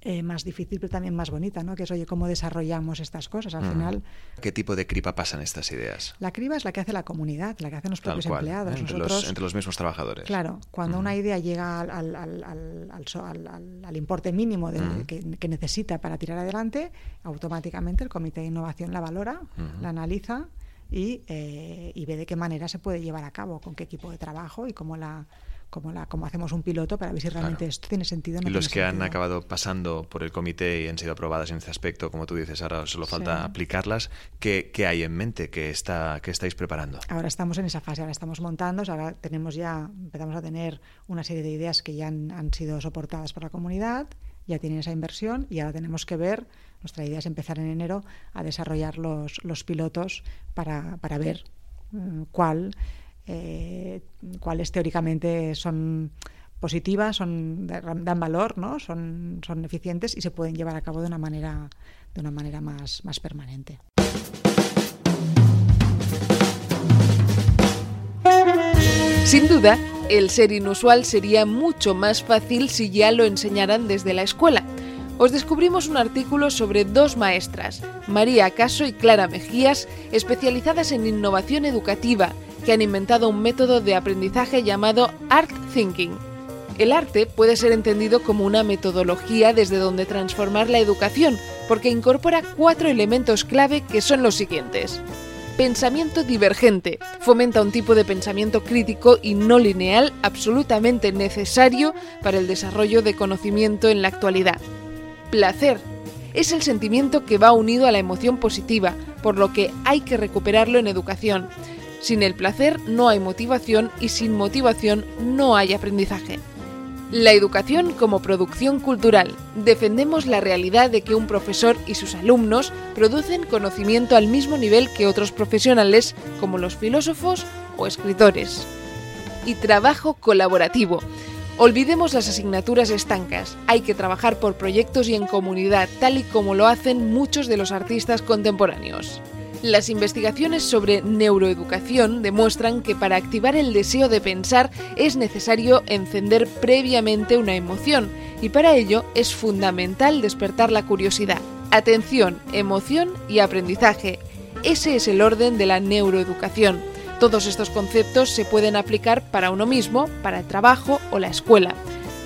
[0.00, 1.74] eh, más difícil, pero también más bonita, ¿no?
[1.74, 3.54] Que es, oye, cómo desarrollamos estas cosas.
[3.54, 3.72] Al mm.
[3.72, 4.02] final...
[4.40, 6.14] ¿Qué tipo de criba pasan estas ideas?
[6.20, 8.76] La criba es la que hace la comunidad, la que hacen los propios empleados.
[8.76, 8.78] ¿eh?
[8.78, 10.24] Entre, los, entre, los, mismos trabajadores.
[10.24, 14.70] Claro, cuando una idea llega al, al, importe mínimo
[15.06, 16.90] que, necesita para tirar adelante,
[17.22, 19.42] automáticamente el Comité de Innovación la valora,
[19.82, 20.48] la analiza
[20.90, 24.10] y, eh, y ve de qué manera se puede llevar a cabo, con qué equipo
[24.10, 25.26] de trabajo y cómo la
[25.74, 28.38] como, la, como hacemos un piloto para ver si realmente esto tiene sentido.
[28.44, 31.72] y los que han acabado pasando por el comité y han sido aprobadas en este
[31.72, 34.08] aspecto, como tú dices, ahora solo falta aplicarlas,
[34.38, 35.50] ¿qué, ¿qué, hay en mente?
[35.50, 37.00] ¿Qué, está, ¿Qué estáis preparando?
[37.08, 41.24] Ahora estamos en esa fase, ahora estamos montando, ahora tenemos ya, empezamos a tener una
[41.24, 44.06] serie de ideas que ya han, han sido soportadas por la comunidad,
[44.46, 46.46] ya tienen esa inversión y ahora tenemos que ver,
[46.82, 50.22] nuestra idea es empezar en enero a desarrollar los, los pilotos
[50.54, 51.42] para, para ver
[51.90, 52.76] mm, cuál,
[53.26, 54.02] eh,
[54.40, 56.10] cuáles teóricamente son
[56.60, 58.78] positivas, son, dan valor, ¿no?
[58.78, 61.68] son, son eficientes y se pueden llevar a cabo de una manera,
[62.14, 63.80] de una manera más, más permanente.
[69.24, 69.78] Sin duda,
[70.10, 74.64] el ser inusual sería mucho más fácil si ya lo enseñaran desde la escuela.
[75.16, 81.64] Os descubrimos un artículo sobre dos maestras, María Caso y Clara Mejías, especializadas en innovación
[81.64, 82.32] educativa,
[82.64, 86.16] que han inventado un método de aprendizaje llamado Art Thinking.
[86.78, 92.42] El arte puede ser entendido como una metodología desde donde transformar la educación, porque incorpora
[92.56, 95.00] cuatro elementos clave que son los siguientes.
[95.56, 96.98] Pensamiento divergente.
[97.20, 103.14] Fomenta un tipo de pensamiento crítico y no lineal absolutamente necesario para el desarrollo de
[103.14, 104.60] conocimiento en la actualidad.
[105.30, 105.78] Placer.
[106.32, 110.16] Es el sentimiento que va unido a la emoción positiva, por lo que hay que
[110.16, 111.48] recuperarlo en educación.
[112.04, 116.38] Sin el placer no hay motivación y sin motivación no hay aprendizaje.
[117.10, 119.34] La educación como producción cultural.
[119.54, 124.92] Defendemos la realidad de que un profesor y sus alumnos producen conocimiento al mismo nivel
[124.92, 127.46] que otros profesionales como los filósofos
[127.78, 128.66] o escritores.
[129.46, 131.00] Y trabajo colaborativo.
[131.56, 133.56] Olvidemos las asignaturas estancas.
[133.66, 137.56] Hay que trabajar por proyectos y en comunidad, tal y como lo hacen muchos de
[137.56, 139.22] los artistas contemporáneos.
[139.64, 146.46] Las investigaciones sobre neuroeducación demuestran que para activar el deseo de pensar es necesario encender
[146.46, 148.10] previamente una emoción
[148.42, 151.40] y para ello es fundamental despertar la curiosidad.
[151.70, 154.18] Atención, emoción y aprendizaje.
[154.64, 156.82] Ese es el orden de la neuroeducación.
[157.18, 161.74] Todos estos conceptos se pueden aplicar para uno mismo, para el trabajo o la escuela.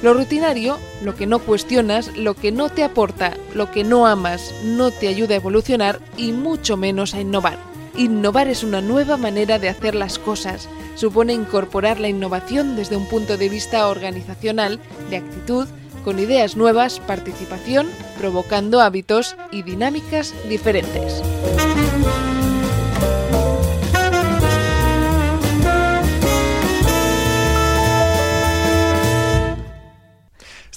[0.03, 4.55] Lo rutinario, lo que no cuestionas, lo que no te aporta, lo que no amas,
[4.65, 7.59] no te ayuda a evolucionar y mucho menos a innovar.
[7.97, 10.69] Innovar es una nueva manera de hacer las cosas.
[10.95, 14.79] Supone incorporar la innovación desde un punto de vista organizacional,
[15.11, 15.67] de actitud,
[16.05, 21.23] con ideas nuevas, participación, provocando hábitos y dinámicas diferentes.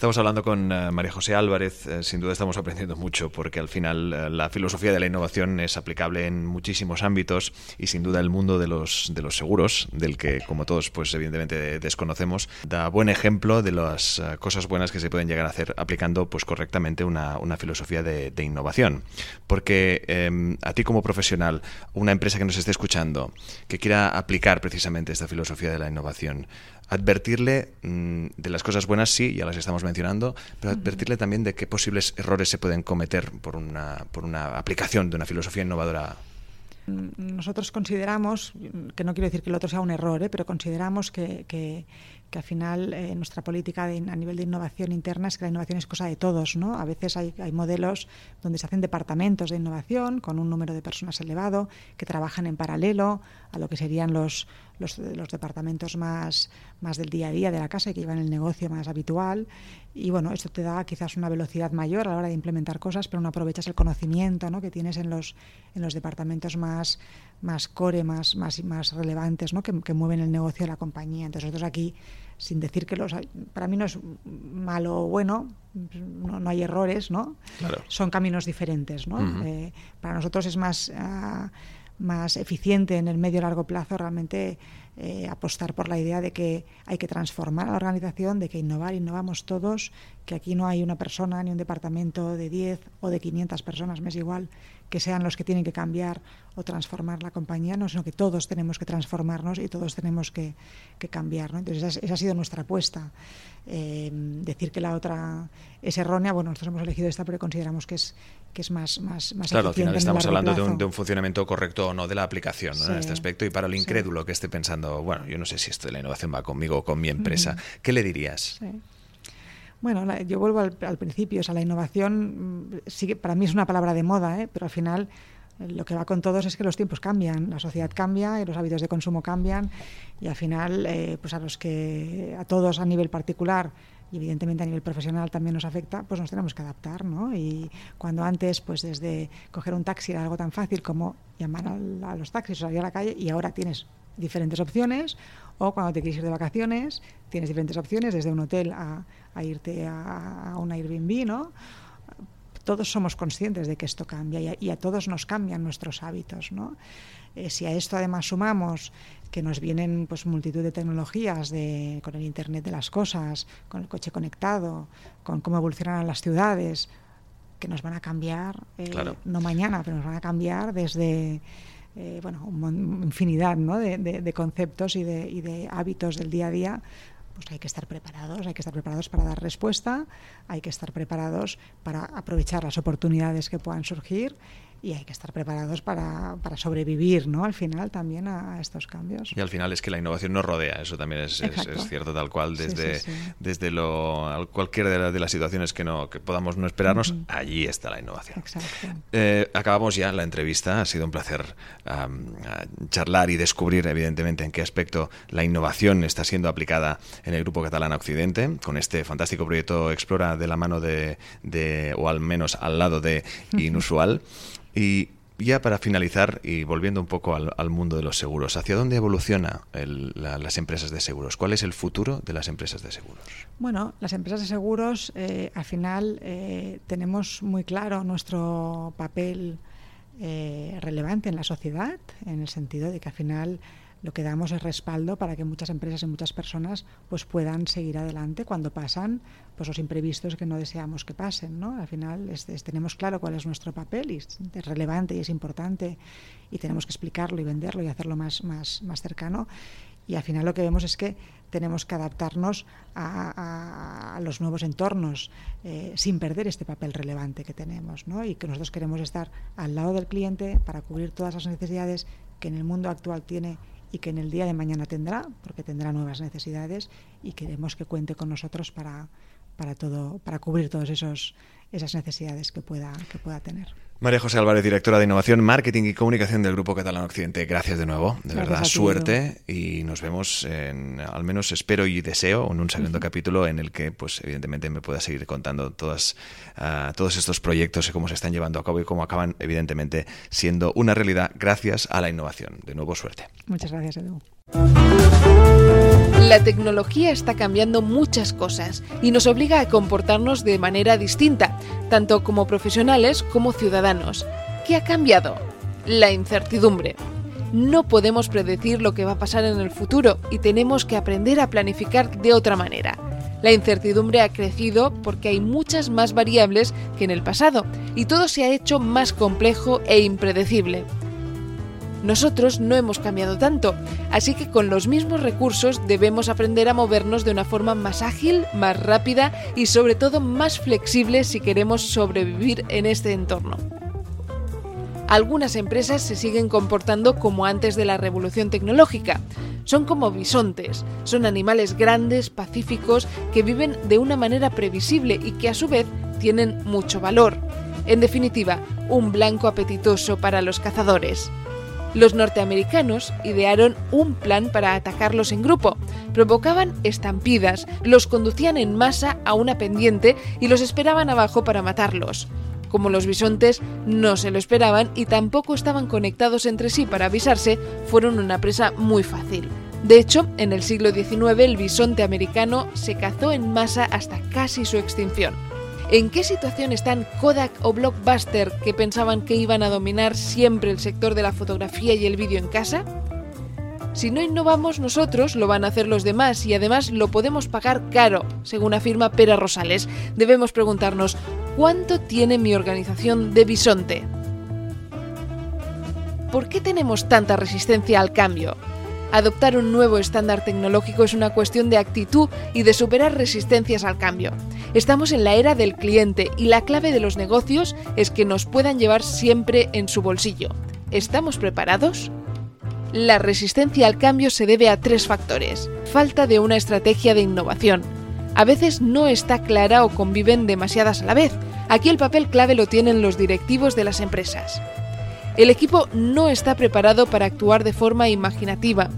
[0.02, 1.86] Estamos hablando con eh, María José Álvarez.
[1.86, 5.60] Eh, sin duda estamos aprendiendo mucho porque al final eh, la filosofía de la innovación
[5.60, 9.90] es aplicable en muchísimos ámbitos y sin duda el mundo de los, de los seguros,
[9.92, 15.00] del que como todos pues evidentemente desconocemos, da buen ejemplo de las cosas buenas que
[15.00, 19.04] se pueden llegar a hacer aplicando pues correctamente una, filosofía de, innovación.
[19.46, 21.62] Porque em, a ti como profesional,
[21.94, 23.34] una empresa que nos esté escuchando,
[23.68, 26.48] que quiera aplicar precisamente esta filosofía de la innovación,
[26.92, 31.56] advertirle mm, de las cosas buenas, sí, ya las estamos mencionando, pero advertirle también de
[31.56, 36.18] qué posibles errores se pueden cometer por una, por una aplicación de una filosofía innovadora
[36.88, 38.54] nosotros consideramos,
[38.96, 40.30] que no quiero decir que el otro sea un error, ¿eh?
[40.30, 41.86] pero consideramos que, que,
[42.30, 45.50] que al final eh, nuestra política de, a nivel de innovación interna es que la
[45.50, 46.56] innovación es cosa de todos.
[46.56, 46.76] ¿no?
[46.76, 48.08] A veces hay, hay, modelos
[48.42, 52.58] donde se hacen departamentos de innovación con un número de personas elevado que trabajan en
[52.58, 54.48] paralelo a lo que serían los,
[54.82, 56.50] los, los departamentos más,
[56.82, 59.48] más del día a día de la casa y que llevan el negocio más habitual.
[59.94, 63.08] Y bueno, esto te da quizás una velocidad mayor a la hora de implementar cosas,
[63.08, 64.60] pero no aprovechas el conocimiento ¿no?
[64.60, 65.36] que tienes en los,
[65.76, 67.00] en los departamentos más,
[67.41, 69.63] más core, más, más, más relevantes, ¿no?
[69.63, 71.26] que, que mueven el negocio de la compañía.
[71.26, 71.94] Entonces nosotros aquí
[72.41, 73.13] sin decir que los
[73.54, 77.36] para mí no es malo o bueno, no, hay errores, ¿no?
[77.88, 79.46] Son caminos diferentes, ¿no?
[79.46, 81.52] Eh, para nosotros es más, ah,
[82.02, 84.58] más eficiente en el medio largo plazo realmente
[84.98, 88.60] eh, apostar por la idea de que hay que transformar a la organización, de que
[88.60, 89.92] innovar, innovamos todos,
[90.26, 94.02] que aquí no hay una persona ni un departamento de 10 o de 500 personas,
[94.02, 94.50] me es igual,
[94.92, 96.22] que sean los que tienen que cambiar
[96.56, 100.54] o transformar la compañía, no, sino que todos tenemos que transformarnos y todos tenemos que,
[101.10, 101.54] cambiar.
[101.54, 101.60] ¿no?
[101.60, 103.10] Entonces, esa, ha sido nuestra apuesta.
[103.66, 105.48] Eh, decir que la otra
[105.82, 108.16] es errónea, bueno, nosotros hemos elegido esta, pero consideramos que es,
[108.54, 111.94] que es más, más, más Claro, al final estamos hablando de un, funcionamiento correcto o
[111.94, 113.46] no de la aplicación en este aspecto.
[113.46, 116.00] Y para el incrédulo que esté pensando, bueno, yo no sé si esto de la
[116.00, 118.60] innovación va conmigo o con mi empresa, ¿qué le dirías?
[119.82, 123.65] Bueno, yo vuelvo al, principio, o sea, la innovación mm, sí para mí es una
[123.65, 124.48] palabra de moda, ¿eh?
[124.48, 125.10] pero al final
[125.60, 128.46] eh, lo que va con todos es que los tiempos cambian, la sociedad cambia y
[128.46, 129.72] los hábitos de consumo cambian
[130.20, 133.72] y al final, eh, pues a los que a todos a nivel particular
[134.12, 137.34] y evidentemente a nivel profesional también nos afecta, pues nos tenemos que adaptar, ¿no?
[137.34, 142.15] Y cuando antes, pues desde coger un taxi era algo tan fácil como llamar a,
[142.15, 145.17] los taxis o salir a la calle y ahora tienes diferentes opciones
[145.58, 149.06] o cuando te quieres ir de vacaciones tienes diferentes opciones desde un hotel a,
[149.41, 151.52] irte a, a, un Airbnb, ¿no?
[152.63, 156.76] Todos somos conscientes de que esto cambia y a, todos nos cambian nuestros hábitos, ¿no?
[157.36, 158.91] Eh, si a esto además sumamos
[159.32, 163.82] que nos vienen pues multitud de tecnologías de, con el Internet de las cosas, con
[163.82, 164.88] el coche conectado,
[165.24, 166.89] con cómo evolucionan las ciudades,
[167.58, 168.91] que nos van a cambiar, eh,
[169.24, 171.39] no mañana, pero nos van a cambiar desde
[171.96, 172.48] eh, bueno,
[173.04, 173.78] infinidad ¿no?
[173.78, 176.82] de, de, conceptos y de, y de hábitos del día a día
[177.34, 180.06] pues hay que estar preparados, hay que estar preparados para dar respuesta,
[180.48, 184.36] hay que estar preparados para aprovechar las oportunidades que puedan surgir
[184.84, 187.46] y hay que estar preparados para, para sobrevivir ¿no?
[187.46, 189.32] al final también a, estos cambios.
[189.36, 192.30] Y al final es que la innovación nos rodea, eso también es, es, cierto tal
[192.30, 193.02] cual, desde,
[193.39, 198.00] desde lo, cualquier de, las situaciones que, no, que podamos no esperarnos, allí está la
[198.00, 198.44] innovación.
[199.12, 201.56] Eh, acabamos ya la entrevista, ha sido un placer
[202.89, 207.62] charlar y descubrir evidentemente en qué aspecto la innovación está siendo aplicada en el Grupo
[207.62, 212.56] Catalán Occidente, con este fantástico proyecto Explora de la mano de, de o al menos
[212.56, 213.24] al lado de
[213.58, 214.22] Inusual.
[214.76, 218.96] Y ya para finalizar y volviendo un poco al, mundo de los seguros, ¿hacia dónde
[218.96, 221.38] evoluciona las empresas de seguros?
[221.38, 223.24] ¿Cuál es el futuro de las empresas de seguros?
[223.60, 229.58] Bueno, las empresas de seguros eh, al final eh, tenemos muy claro nuestro papel
[230.20, 233.60] eh, relevante en la sociedad, en el sentido de que al final
[234.04, 237.98] lo que damos es respaldo para que muchas empresas y muchas personas pues puedan seguir
[237.98, 239.22] adelante cuando pasan
[239.56, 241.80] pues los imprevistos que no deseamos que pasen ¿no?
[241.80, 242.30] al final
[242.64, 245.98] tenemos claro cuál es nuestro papel y es, relevante y es importante
[246.50, 249.48] y tenemos que explicarlo y venderlo y hacerlo más, más, más cercano
[250.08, 251.16] y al final lo que vemos es que
[251.52, 255.32] tenemos que adaptarnos a, los nuevos entornos
[255.64, 258.24] eh, sin perder este papel relevante que tenemos ¿no?
[258.24, 262.08] y que nosotros queremos estar al lado del cliente para cubrir todas las necesidades
[262.40, 263.58] que en el mundo actual tiene
[263.92, 266.90] y que en el día de mañana tendrá, porque tendrá nuevas necesidades
[267.24, 269.10] y queremos que cuente con nosotros para,
[269.58, 271.36] para todo, para cubrir todas esos
[271.72, 273.68] esas necesidades que pueda, que pueda tener.
[274.02, 277.46] María José Álvarez, directora de Innovación, Marketing y Comunicación del Grupo Catalán Occidente.
[277.46, 282.52] Gracias de nuevo, de verdad, suerte y nos vemos en, al menos espero y deseo,
[282.52, 286.16] en un segundo capítulo en el que, pues evidentemente, me pueda seguir contando todas,
[286.56, 290.08] ah, todos estos proyectos y cómo se están llevando a cabo y cómo acaban, evidentemente,
[290.32, 292.58] siendo una realidad gracias a la innovación.
[292.66, 293.28] De nuevo, suerte.
[293.46, 294.20] Muchas gracias, Edu.
[296.28, 301.58] La tecnología está cambiando muchas cosas y nos obliga a comportarnos de manera distinta,
[301.90, 304.26] tanto como profesionales como ciudadanos.
[304.68, 305.36] ¿Qué ha cambiado?
[305.88, 306.96] La incertidumbre.
[307.52, 311.40] No podemos predecir lo que va a pasar en el futuro y tenemos que aprender
[311.40, 312.98] a planificar de otra manera.
[313.42, 318.28] La incertidumbre ha crecido porque hay muchas más variables que en el pasado y todo
[318.28, 320.86] se ha hecho más complejo e impredecible.
[322.04, 323.76] Nosotros no hemos cambiado tanto,
[324.12, 328.46] así que con los mismos recursos debemos aprender a movernos de una forma más ágil,
[328.54, 333.58] más rápida y sobre todo más flexible si queremos sobrevivir en este entorno.
[335.08, 339.20] Algunas empresas se siguen comportando como antes de la revolución tecnológica.
[339.66, 345.50] Son como bisontes, son animales grandes, pacíficos, que viven de una manera previsible y que
[345.50, 345.86] a su vez
[346.20, 347.38] tienen mucho valor.
[347.86, 351.30] En definitiva, un blanco apetitoso para los cazadores.
[351.94, 355.78] Los norteamericanos idearon un plan para atacarlos en grupo.
[356.14, 362.28] Provocaban estampidas, los conducían en masa a una pendiente y los esperaban abajo para matarlos.
[362.70, 367.60] Como los bisontes no se lo esperaban y tampoco estaban conectados entre sí para avisarse,
[367.88, 369.50] fueron una presa muy fácil.
[369.84, 374.64] De hecho, en el siglo XIX el bisonte americano se cazó en masa hasta casi
[374.64, 375.51] su extinción.
[375.92, 380.80] ¿En qué situación están Kodak o Blockbuster que pensaban que iban a dominar siempre el
[380.80, 382.86] sector de la fotografía y el vídeo en casa?
[383.92, 387.90] Si no innovamos nosotros, lo van a hacer los demás y además lo podemos pagar
[387.90, 389.90] caro, según afirma Pera Rosales.
[390.16, 391.18] Debemos preguntarnos,
[391.58, 394.04] ¿cuánto tiene mi organización de bisonte?
[396.32, 398.56] ¿Por qué tenemos tanta resistencia al cambio?
[399.12, 403.97] Adoptar un nuevo estándar tecnológico es una cuestión de actitud y de superar resistencias al
[403.97, 404.32] cambio.
[404.74, 408.45] Estamos en la era del cliente y la clave de los negocios es que nos
[408.45, 410.50] puedan llevar siempre en su bolsillo.
[410.91, 412.10] ¿Estamos preparados?
[412.93, 415.69] La resistencia al cambio se debe a tres factores.
[415.91, 417.82] Falta de una estrategia de innovación.
[418.36, 421.34] A veces no está clara o conviven demasiadas a la vez.
[421.67, 424.62] Aquí el papel clave lo tienen los directivos de las empresas.
[425.38, 428.89] El equipo no está preparado para actuar de forma imaginativa.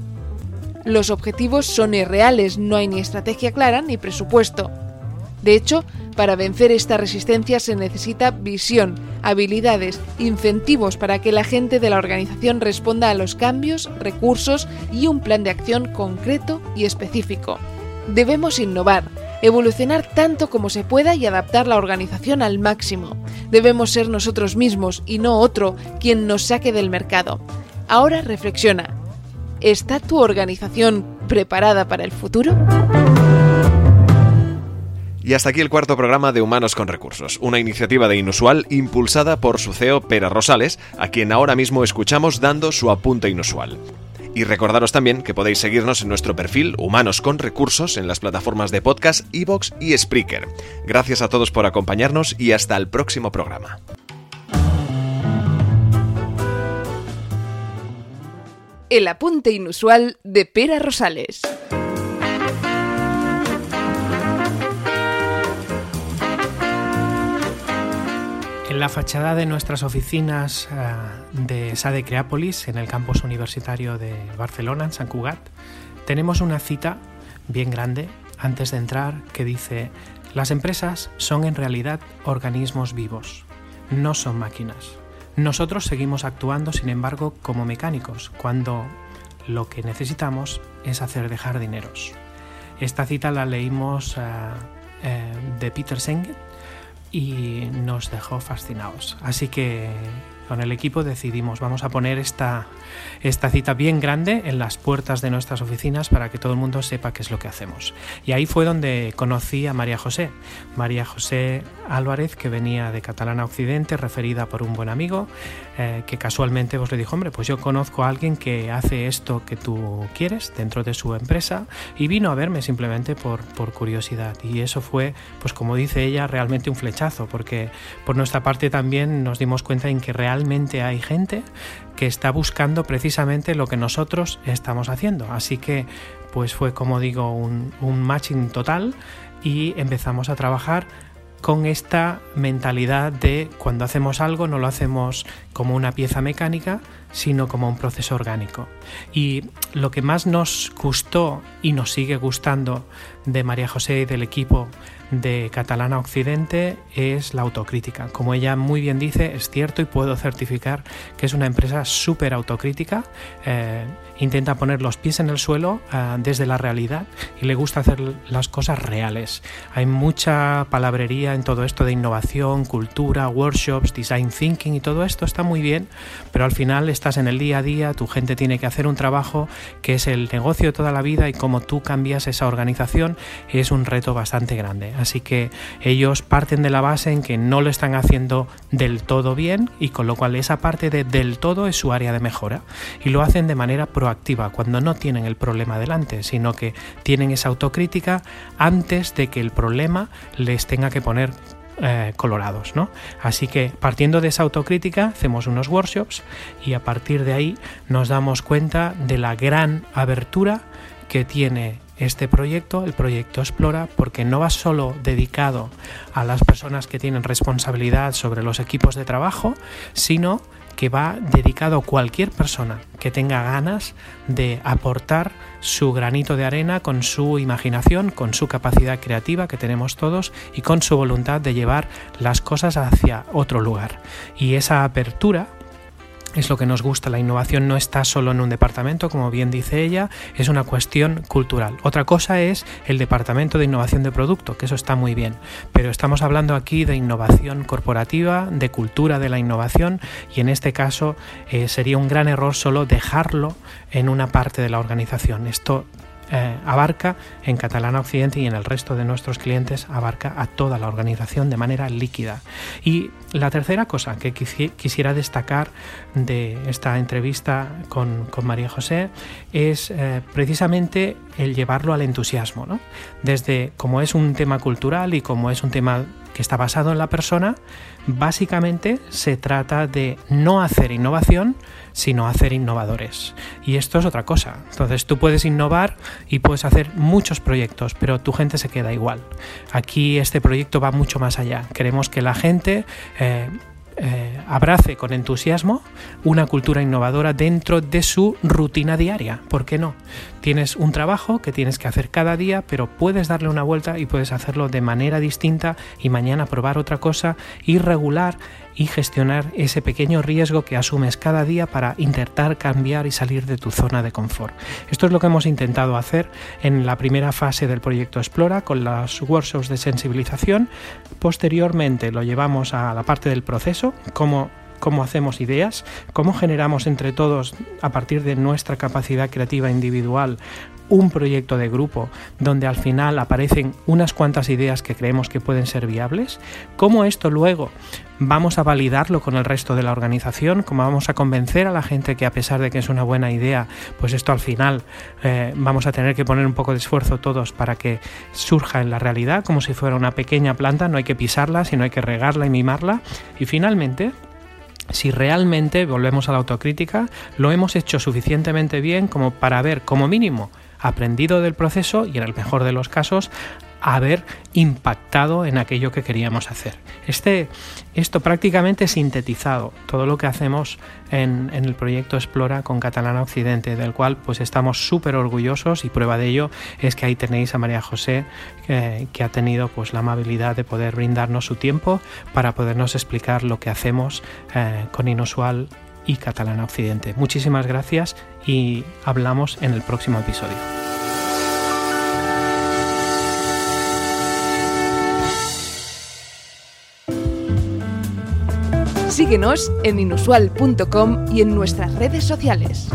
[0.86, 4.70] Los objetivos son irreales, no hay ni estrategia clara ni presupuesto.
[5.42, 5.84] De hecho,
[6.16, 11.98] para vencer esta resistencia se necesita visión, habilidades, incentivos para que la gente de la
[11.98, 17.60] organización responda a los cambios, recursos y un plan de acción concreto y específico.
[18.08, 19.06] Debemos innovar,
[19.42, 23.18] evolucionar tanto como se pueda y adaptar la organización al máximo.
[23.52, 27.40] Debemos ser nosotros mismos y no otro quien nos saque del mercado.
[27.88, 29.03] Ahora reflexiona.
[29.64, 32.53] ¿Está tu organización preparada para el futuro?
[35.24, 39.39] Y hasta aquí el cuarto programa de Humanos con Recursos, una iniciativa de Inusual impulsada
[39.39, 43.78] por su CEO Pera Rosales, a quien ahora mismo escuchamos dando su apunte inusual.
[44.36, 48.70] Y recordaros también que podéis seguirnos en nuestro perfil Humanos con Recursos en las plataformas
[48.70, 50.45] de podcast, Evox y Spreaker.
[50.86, 53.80] Gracias a todos por acompañarnos y hasta el próximo programa.
[58.94, 61.41] El apunte inusual de Pera Rosales.
[68.70, 70.76] En la fachada de nuestras oficinas eh,
[71.32, 75.39] de SADE Creápolis, en el campus universitario de Barcelona, en San Cugat,
[76.06, 77.00] tenemos una cita
[77.48, 79.89] bien grande antes de entrar que dice,
[80.36, 83.44] las empresas son en realidad organismos vivos,
[83.89, 85.03] no son máquinas.
[85.36, 88.86] Nosotros seguimos actuando, sin embargo, como mecánicos, cuando
[89.48, 92.14] lo que necesitamos es hacer de jardineros.
[92.80, 94.22] Esta cita la leímos eh,
[95.04, 96.36] eh, de Peter Senge
[97.12, 99.18] y nos dejó fascinados.
[99.22, 99.90] Así que
[100.48, 102.68] con el equipo decidimos, vamos a poner esta,
[103.22, 106.82] esta cita bien grande en las puertas de nuestras oficinas para que todo el mundo
[106.82, 107.94] sepa qué es lo que hacemos.
[108.26, 110.30] Y ahí fue donde conocí a María José,
[110.76, 115.28] María José Álvarez, que venía de Catalana Occidente, referida por un buen amigo,
[115.78, 119.44] eh, que casualmente vos le dijo, hombre, pues yo conozco a alguien que hace esto
[119.46, 121.66] que tú quieres dentro de su empresa
[121.98, 124.38] y vino a verme simplemente por, por curiosidad.
[124.44, 127.70] Y eso fue, pues como dice ella, realmente un flechazo, porque
[128.06, 131.44] por nuestra parte también nos dimos cuenta en que realmente realmente hay gente
[131.96, 135.32] que está buscando precisamente lo que nosotros estamos haciendo.
[135.32, 135.86] Así que
[136.34, 138.96] pues fue como digo un, un matching total
[139.44, 140.88] y empezamos a trabajar
[141.42, 146.80] con esta mentalidad de cuando hacemos algo no lo hacemos como una pieza mecánica,
[147.12, 148.68] sino como un proceso orgánico.
[149.14, 152.88] Y lo que más nos gustó y nos sigue gustando
[153.26, 154.68] de María José y del equipo
[155.22, 158.07] de Catalana Occidente es la autocrítica.
[158.07, 160.84] Como ella muy bien dice, es cierto y puedo certificar
[161.18, 163.03] que es una empresa súper autocrítica.
[163.45, 163.86] Eh,
[164.20, 167.05] intenta poner los pies en el suelo eh, desde la realidad
[167.41, 167.99] y le gusta hacer
[168.30, 169.43] las cosas reales.
[169.74, 175.26] Hay mucha palabrería en todo esto de innovación, cultura, workshops, design thinking y todo esto
[175.26, 175.88] está muy bien,
[176.32, 178.95] pero al final estás en el día a día, tu gente tiene que hacer un
[178.95, 179.47] trabajo
[179.82, 183.18] que es el negocio de toda la vida y cómo tú cambias esa organización
[183.49, 184.93] es un reto bastante grande.
[185.04, 185.51] Así que
[185.82, 189.89] ellos parten de la base en que no lo están haciendo del todo bien y
[189.89, 192.62] con lo cual esa parte de del todo es su área de mejora
[193.04, 196.74] y lo hacen de manera proactiva cuando no tienen el problema delante, sino que
[197.04, 198.24] tienen esa autocrítica
[198.58, 201.32] antes de que el problema les tenga que poner
[201.82, 202.78] eh, colorados.
[202.78, 202.89] ¿no?
[203.22, 206.24] Así que partiendo de esa autocrítica hacemos unos workshops
[206.66, 207.58] y a partir de ahí
[207.89, 210.62] nos damos cuenta de la gran abertura
[211.10, 215.70] que tiene este proyecto, el proyecto Explora, porque no va solo dedicado
[216.14, 219.54] a las personas que tienen responsabilidad sobre los equipos de trabajo,
[219.94, 220.41] sino
[220.76, 223.94] que va dedicado a cualquier persona que tenga ganas
[224.28, 229.96] de aportar su granito de arena con su imaginación, con su capacidad creativa que tenemos
[229.96, 231.88] todos y con su voluntad de llevar
[232.20, 234.02] las cosas hacia otro lugar.
[234.36, 235.48] Y esa apertura
[236.36, 237.10] es lo que nos gusta.
[237.10, 241.24] La innovación no está solo en un departamento, como bien dice ella, es una cuestión
[241.28, 241.78] cultural.
[241.84, 245.36] Otra cosa es el departamento de innovación de producto, que eso está muy bien,
[245.72, 250.00] pero estamos hablando aquí de innovación corporativa, de cultura de la innovación
[250.36, 251.16] y en este caso
[251.50, 253.56] eh, sería un gran error solo dejarlo
[253.92, 255.48] en una parte de la organización.
[255.48, 255.86] Esto
[256.36, 260.80] eh, abarca en Catalana Occidente y en el resto de nuestros clientes abarca a toda
[260.80, 262.42] la organización de manera líquida.
[262.84, 265.70] Y la tercera cosa que quisiera destacar
[266.16, 269.10] de esta entrevista con, María José
[269.52, 272.80] es eh, precisamente el llevarlo al entusiasmo.
[273.22, 276.04] Desde como es un tema cultural y como es un tema
[276.34, 277.56] que está basado en la persona,
[278.08, 281.56] básicamente se trata de no hacer innovación,
[281.94, 283.36] sino hacer innovadores.
[283.66, 284.58] Y esto es otra cosa.
[284.72, 285.96] Entonces tú puedes innovar
[286.28, 289.22] y puedes hacer muchos proyectos, pero tu gente se queda igual.
[289.72, 291.64] Aquí este proyecto va mucho más allá.
[291.74, 292.86] Queremos que la gente...
[293.20, 293.50] Eh,
[293.98, 295.82] eh, abrace con entusiasmo
[296.24, 299.41] una cultura innovadora dentro de su rutina diaria.
[299.50, 299.96] ¿Por qué no?
[300.41, 304.06] Tienes un trabajo que tienes que hacer cada día, pero puedes darle una vuelta y
[304.06, 308.38] puedes hacerlo de manera distinta y mañana probar otra cosa y regular
[308.76, 313.57] y gestionar ese pequeño riesgo que asumes cada día para intentar cambiar y salir de
[313.57, 314.53] tu zona de confort.
[314.89, 316.30] Esto es lo que hemos intentado hacer
[316.61, 320.69] en la primera fase del proyecto Explora con los workshops de sensibilización.
[321.19, 324.49] Posteriormente lo llevamos a la parte del proceso, cómo
[324.84, 330.40] cómo hacemos ideas, cómo generamos entre todos, a partir de nuestra capacidad creativa individual,
[330.90, 335.68] un proyecto de grupo donde al final aparecen unas cuantas ideas que creemos que pueden
[335.68, 336.38] ser viables,
[336.76, 337.72] cómo esto luego
[338.20, 341.82] vamos a validarlo con el resto de la organización, cómo vamos a convencer a la
[341.82, 343.68] gente que a pesar de que es una buena idea,
[344.02, 344.82] pues esto al final
[345.24, 348.02] eh, vamos a tener que poner un poco de esfuerzo todos para que
[348.34, 351.86] surja en la realidad, como si fuera una pequeña planta, no hay que pisarla, sino
[351.86, 353.00] hay que regarla y mimarla.
[353.40, 354.12] Y finalmente,
[354.90, 357.08] si realmente, volvemos a la autocrítica,
[357.38, 360.50] lo hemos hecho suficientemente bien como para ver como mínimo
[360.84, 363.32] aprendido del proceso y en el mejor de los casos
[363.84, 364.24] haber
[364.54, 366.76] impactado en aquello que queríamos hacer.
[367.06, 367.50] Este,
[367.96, 370.80] esto prácticamente sintetizado todo lo que hacemos
[371.12, 376.18] en, el proyecto Explora con Catalana Occidente, del cual pues estamos súper orgullosos y prueba
[376.18, 378.26] de ello es que ahí tenéis a María José
[378.68, 382.00] que ha tenido pues la amabilidad de poder brindarnos su tiempo
[382.34, 384.24] para podernos explicar lo que hacemos
[384.56, 385.68] eh, con Inusual
[386.06, 387.14] y Catalana Occidente.
[387.16, 390.58] Muchísimas gracias y hablamos en el próximo episodio.
[399.10, 402.89] Síguenos en inusual.com y en nuestras redes sociales.